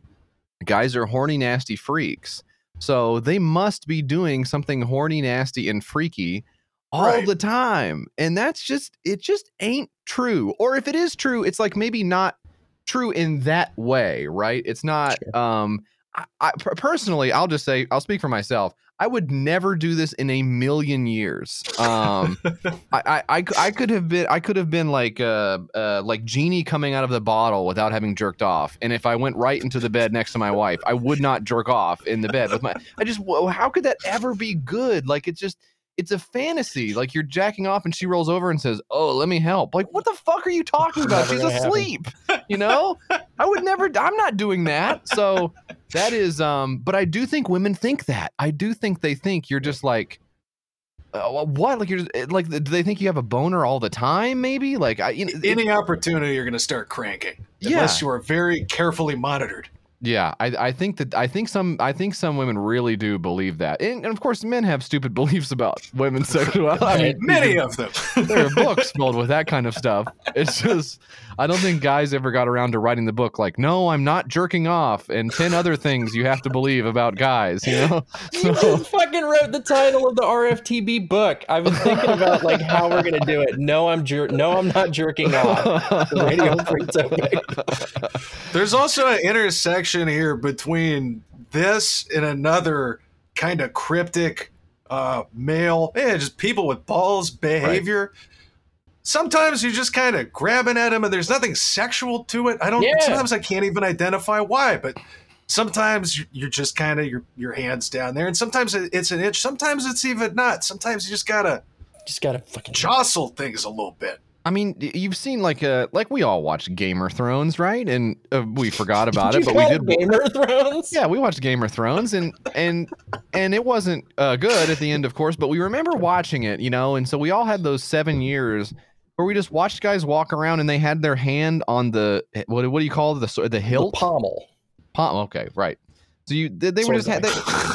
[0.66, 2.44] guys are horny nasty freaks.
[2.80, 6.44] So they must be doing something horny nasty and freaky
[6.92, 7.26] all Right.
[7.26, 8.08] the time.
[8.18, 10.54] And that's just it just ain't true.
[10.60, 12.36] Or if it is true, it's like maybe not
[12.86, 14.62] true in that way, right?
[14.66, 15.80] It's not um
[16.16, 18.74] I, I personally, I'll just say I'll speak for myself.
[19.00, 21.64] I would never do this in a million years.
[21.78, 22.38] Um,
[22.92, 26.64] I, I, I, could have been I could have been like uh, uh like genie
[26.64, 28.78] coming out of the bottle without having jerked off.
[28.82, 31.44] And if I went right into the bed next to my wife, I would not
[31.44, 32.74] jerk off in the bed with my.
[32.98, 33.20] I just
[33.52, 35.08] how could that ever be good?
[35.08, 35.58] Like it's just
[35.98, 36.94] it's a fantasy.
[36.94, 39.92] Like you're jacking off and she rolls over and says, "Oh, let me help." Like
[39.94, 41.28] what the fuck are you talking about?
[41.28, 42.08] She's asleep.
[42.50, 42.98] You know,
[43.40, 43.86] I would never.
[43.98, 45.08] I'm not doing that.
[45.10, 45.54] So
[45.92, 46.78] that is um.
[46.78, 48.34] But I do think women think that.
[48.40, 50.20] I do think they think you're just like
[51.14, 51.80] uh, what?
[51.80, 54.42] Like you're just, eh, like, do they think you have a boner all the time?
[54.42, 58.10] Maybe like I, you know, it- Any opportunity you're going to start cranking, unless you
[58.10, 59.70] are very carefully monitored.
[60.02, 60.34] Yeah.
[60.40, 63.82] I, I think that I think some I think some women really do believe that,
[63.82, 66.86] and, and of course, men have stupid beliefs about women's sexuality.
[66.86, 67.90] I mean, Many of them.
[68.28, 70.08] there are books filled with that kind of stuff.
[70.36, 71.00] It's just,
[71.40, 74.28] I don't think guys ever got around to writing the book like, no, I'm not
[74.28, 77.66] jerking off, and ten other things you have to believe about guys.
[77.66, 81.44] You know, You So- just fucking wrote the title of the RFTB book.
[81.50, 83.58] I've been thinking about like how we're gonna do it.
[83.58, 85.64] No, I'm jer- no, I'm not jerking off.
[86.10, 88.52] The Radio Free Topic.
[88.54, 93.00] There's also an intersection here between this and another
[93.36, 94.52] kind of cryptic
[94.90, 98.14] uh, male, yeah, just people with balls behavior.
[99.04, 102.58] Sometimes you're just kind of grabbing at him and there's nothing sexual to it.
[102.62, 103.00] I don't, Yeah.
[103.00, 104.98] sometimes I can't even identify why, but
[105.48, 108.28] sometimes you- you're just kind of your, your hands down there.
[108.28, 109.40] And sometimes it's an itch.
[109.40, 110.66] Sometimes it's even not.
[110.66, 111.64] Sometimes you just got to
[112.06, 112.74] Just gotta fucking.
[112.74, 114.20] jostle things a little bit.
[114.48, 117.88] I mean, you've seen like uh like we all watched Gamer Thrones, right?
[117.88, 119.86] And uh, we forgot about it, but we did.
[119.86, 120.90] Gamer Thrones.
[120.94, 122.90] Yeah, we watched Game of Thrones, and and
[123.34, 125.36] and it wasn't uh, good at the end, of course.
[125.36, 128.74] But we remember watching it, you know, and so we all had those seven years
[129.18, 132.66] where we just watched guys walk around and they had their hand on the what
[132.72, 133.96] what do you call the the hilt?
[133.96, 134.48] pommel.
[134.94, 135.18] Palm.
[135.26, 135.78] Okay, right.
[136.26, 137.34] So you they, they were just had they,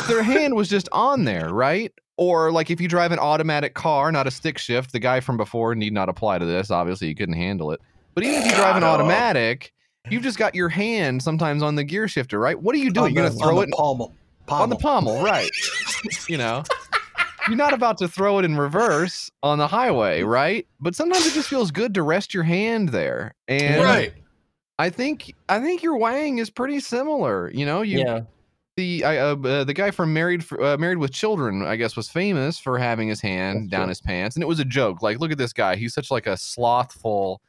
[0.09, 1.93] their hand was just on there, right?
[2.17, 5.37] Or like if you drive an automatic car, not a stick shift, the guy from
[5.37, 6.71] before need not apply to this.
[6.71, 7.81] Obviously, you couldn't handle it.
[8.15, 9.73] But even if you drive an automatic,
[10.11, 12.61] you've just got your hand sometimes on the gear shifter, right?
[12.61, 13.07] What are you doing?
[13.07, 14.15] On You're gonna throw on it the pommel.
[14.49, 15.15] on the Pommel.
[15.17, 15.51] pommel, right?
[16.29, 16.63] you know,
[17.49, 20.67] you're not about to throw it in reverse on the highway, right?
[20.81, 24.13] But sometimes it just feels good to rest your hand there, and Right.
[24.79, 27.51] I think I think your wang is pretty similar.
[27.55, 28.21] You know, you yeah.
[28.77, 32.09] The I, uh, uh, the guy from Married uh, Married with Children, I guess, was
[32.09, 33.89] famous for having his hand That's down true.
[33.91, 35.03] his pants, and it was a joke.
[35.03, 37.41] Like, look at this guy; he's such like a slothful,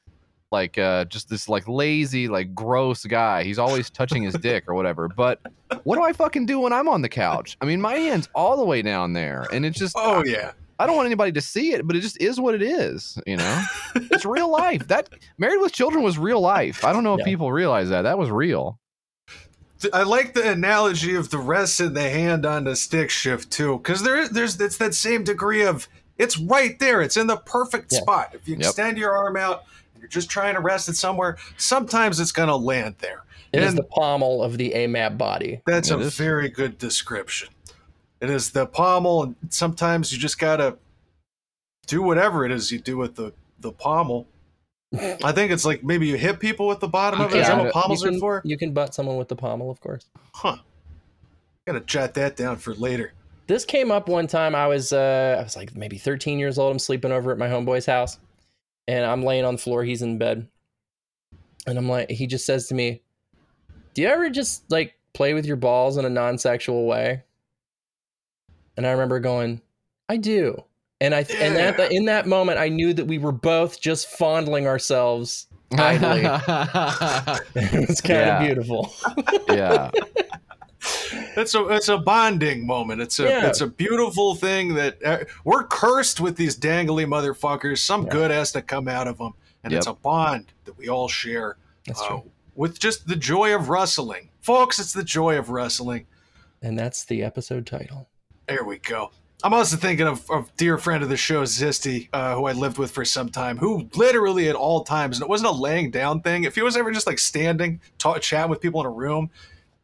[0.52, 3.44] like uh, just this like lazy, like gross guy.
[3.44, 5.08] He's always touching his dick or whatever.
[5.08, 5.40] But
[5.84, 7.58] what do I fucking do when I'm on the couch?
[7.62, 10.52] I mean, my hand's all the way down there, and it's just Oh, yeah.
[10.80, 13.18] I don't want anybody to see it, but it just is what it is.
[13.28, 13.64] You know,
[13.96, 14.88] it's real life.
[14.88, 15.08] That
[15.38, 16.84] Married with Children was real life.
[16.84, 17.26] I don't know if Yeah.
[17.26, 18.02] people realize that.
[18.02, 18.80] That was real.
[19.84, 23.52] Th- I like the analogy of the rest of the hand on the stick shift
[23.52, 27.02] too, because there, there's it's that same degree of it's right there.
[27.02, 28.00] It's in the perfect Yeah.
[28.00, 28.30] spot.
[28.34, 28.62] If you Yep.
[28.66, 29.64] extend your arm out,
[30.00, 31.38] you're just trying to rest it somewhere.
[31.58, 33.24] Sometimes it's gonna land there.
[33.52, 35.62] It is And the pommel of the AMAP body.
[35.68, 36.16] that's It a is.
[36.16, 37.50] very good description.
[38.22, 40.78] It is the pommel, and sometimes you just gotta
[41.88, 44.28] do whatever it is you do with the the pommel.
[44.94, 47.40] I think it's like maybe you hit people with the bottom of it.
[47.40, 48.42] Is that what pommels you are for?
[48.46, 50.06] You can butt someone with the pommel, of course.
[50.34, 50.58] Huh.
[51.66, 53.14] Gotta jot that down for later.
[53.48, 54.54] This came up one time.
[54.56, 56.72] I was uh, I was like maybe 13 years old.
[56.72, 58.20] I'm sleeping over at my homeboy's house,
[58.88, 59.84] and I'm laying on the floor.
[59.84, 60.48] He's in bed,
[61.66, 63.02] and I'm like, he just says to me,
[63.94, 67.24] "Do you ever just like play with your balls in a non-sexual way?"
[68.78, 69.62] And I remember going,
[70.08, 70.64] "I do."
[71.04, 71.72] And I and Yeah.
[71.72, 75.48] that in that moment, I knew that we were both just fondling ourselves.
[75.78, 76.22] Idly.
[77.56, 78.38] it was kind Yeah.
[78.40, 78.94] of beautiful.
[79.50, 79.92] yeah.
[81.36, 83.02] It's a it's a bonding moment.
[83.02, 83.48] It's a Yeah.
[83.48, 87.80] it's a beautiful thing that uh, we're cursed with these dangly motherfuckers.
[87.80, 88.10] Some Yeah.
[88.12, 89.34] good has to come out of them,
[89.64, 92.24] and it's a bond that we all share That's uh, true.
[92.56, 94.80] with just the joy of wrestling, folks.
[94.80, 96.06] It's the joy of wrestling.
[96.62, 98.08] And that's the episode title.
[98.48, 99.12] There we go.
[99.44, 102.78] I'm also thinking of a dear friend of the show, Zisty, uh, who I lived
[102.78, 106.22] with for some time, who literally at all times, and it wasn't a laying down
[106.22, 106.46] thing.
[106.46, 109.30] If he was ever just like standing, talk, chatting with people in a room,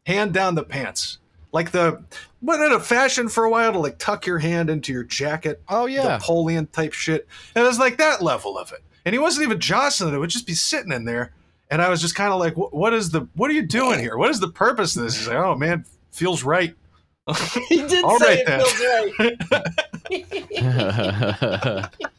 [0.06, 1.18] hand down the pants.
[1.52, 2.02] Like the,
[2.42, 5.62] wasn't it a fashion for a while to like tuck your hand into your jacket?
[5.68, 6.04] Oh yeah.
[6.04, 7.28] Napoleon type shit.
[7.56, 8.80] And it was like that level of it.
[9.04, 11.34] And he wasn't even jostling it, it would just be sitting in there.
[11.72, 14.00] And I was just kind of like, "What- what is the, what are you doing
[14.00, 14.16] here?
[14.18, 15.18] What is the purpose of this?
[15.18, 16.76] He's like, oh man, feels right.
[17.70, 18.60] He did All say right, then.
[18.64, 18.80] it feels
[21.62, 21.90] right.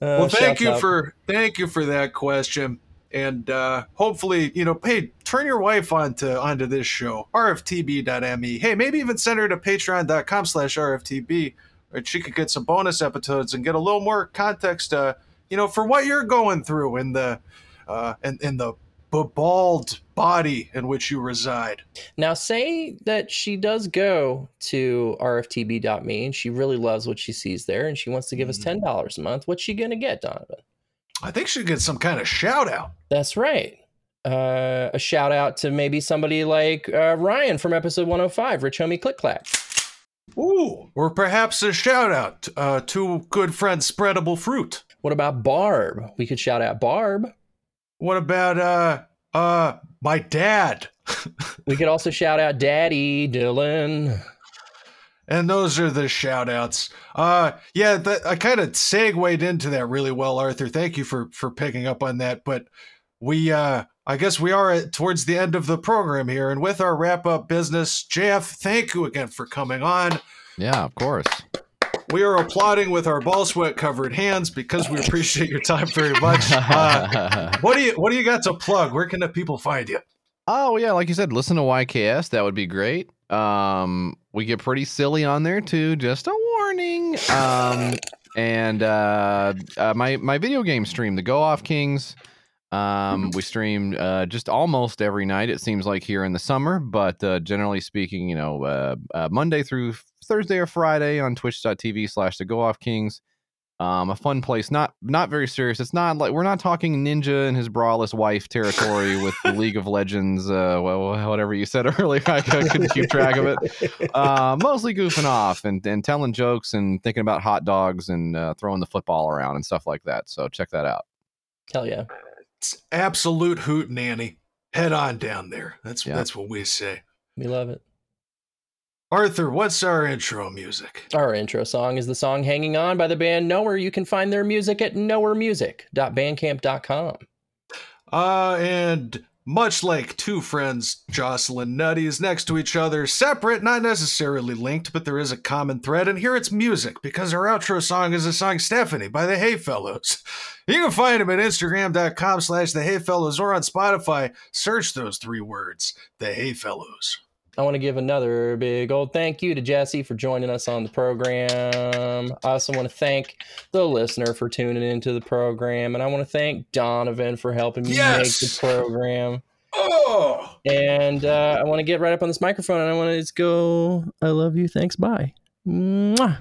[0.00, 0.80] well Uh, thank you out.
[0.80, 2.78] for thank you for that question
[3.12, 8.74] and uh hopefully you know hey turn your wife onto onto this show rftb.me hey
[8.74, 11.54] maybe even send her to patreon.com slash rftb
[11.92, 15.14] or she could get some bonus episodes and get a little more context uh
[15.50, 17.38] you know for what you're going through in the
[17.86, 18.72] uh in, in the
[19.10, 21.82] bald body in which you reside
[22.16, 27.66] Now, say that she does go to rftb.me and she really loves what she sees
[27.66, 28.80] there and she wants to give us Mhm.
[28.82, 29.46] $10 a month.
[29.48, 30.56] What's she going to get, Donovan?
[31.22, 33.76] i think she'd get some kind of shout out That's right.
[34.24, 39.00] Uh, a shout out to maybe somebody like uh, Ryan from episode 105, Rich Homie
[39.00, 39.46] Click Clack.
[40.38, 40.90] Ooh.
[40.94, 46.04] or perhaps a shout out uh, to good friend spreadable fruit What about Barb?
[46.18, 47.26] We could shout out Barb.
[48.00, 50.88] What about uh uh my dad?
[51.66, 54.20] We could also shout out Daddy Dylan.
[55.28, 56.90] And those are the shout outs.
[57.14, 60.66] Uh, yeah, that, I kind of segued into that really well, Arthur.
[60.66, 62.42] Thank you for for picking up on that.
[62.44, 62.66] But
[63.20, 66.60] we, uh, I guess we are at, towards the end of the program here, and
[66.60, 70.18] with our wrap up business, Jeff, thank you again for coming on.
[70.58, 71.26] Yeah, of course.
[72.12, 76.18] We are applauding with our ball sweat covered hands because we appreciate your time very
[76.20, 76.44] much.
[76.70, 78.92] Uh, what do you What do you got to plug?
[78.92, 79.98] Where can the people find you?
[80.46, 82.30] Oh yeah, like you said, listen to YKS.
[82.30, 83.10] That would be great.
[83.30, 85.96] Um, we get pretty silly on there too.
[85.96, 87.16] Just a warning.
[87.30, 87.94] Um,
[88.36, 92.16] and uh, uh, my my video game stream, the Go Off Kings.
[92.72, 95.50] Um, we stream uh, just almost every night.
[95.50, 99.28] It seems like here in the summer, but uh, generally speaking, you know, uh, uh,
[99.30, 99.94] Monday through
[100.30, 103.20] Thursday or Friday on Twitch.tv slash the Go Off Kings.
[103.80, 105.80] Um, a fun place, not not very serious.
[105.80, 109.76] It's not like we're not talking Ninja and his braless wife territory with the League
[109.78, 112.22] of Legends, uh, well, whatever you said earlier.
[112.26, 113.90] I couldn't keep track of it.
[114.14, 118.52] Uh, mostly goofing off and, and telling jokes and thinking about hot dogs and uh,
[118.54, 120.28] throwing the football around and stuff like that.
[120.28, 121.06] So check that out.
[121.72, 122.04] Hell yeah.
[122.58, 124.36] It's absolute hoot nanny.
[124.74, 125.76] Head on down there.
[125.84, 126.16] That's Yeah.
[126.16, 127.00] that's what we say.
[127.36, 127.80] We love it.
[129.12, 131.02] Arthur, what's our intro music?
[131.14, 133.76] Our intro song is the song Hanging On by the band Nowhere.
[133.76, 137.16] You can find their music at nowheremusic.bandcamp.com.
[138.12, 144.54] Uh, and much like two friends jostling nutties next to each other, separate, not necessarily
[144.54, 148.12] linked, but there is a common thread, and here it's music, because our outro song
[148.12, 150.22] is the song Stephanie by the Hey Fellows.
[150.68, 154.32] You can find them at instagram.com slash the Hey Fellows or on Spotify.
[154.52, 157.18] Search those three words, the Hey Fellows.
[157.60, 160.82] I want to give another big old thank you to Jesse for joining us on
[160.82, 162.32] the program.
[162.42, 163.36] I also want to thank
[163.72, 165.94] the listener for tuning into the program.
[165.94, 168.40] And I want to thank Donovan for helping me Yes!
[168.40, 169.42] make the program.
[169.74, 170.56] Oh!
[170.64, 173.20] And uh, I want to get right up on this microphone and I want to
[173.20, 174.66] just go, I love you.
[174.66, 174.96] Thanks.
[174.96, 175.34] Bye.
[175.68, 176.38] Mwah.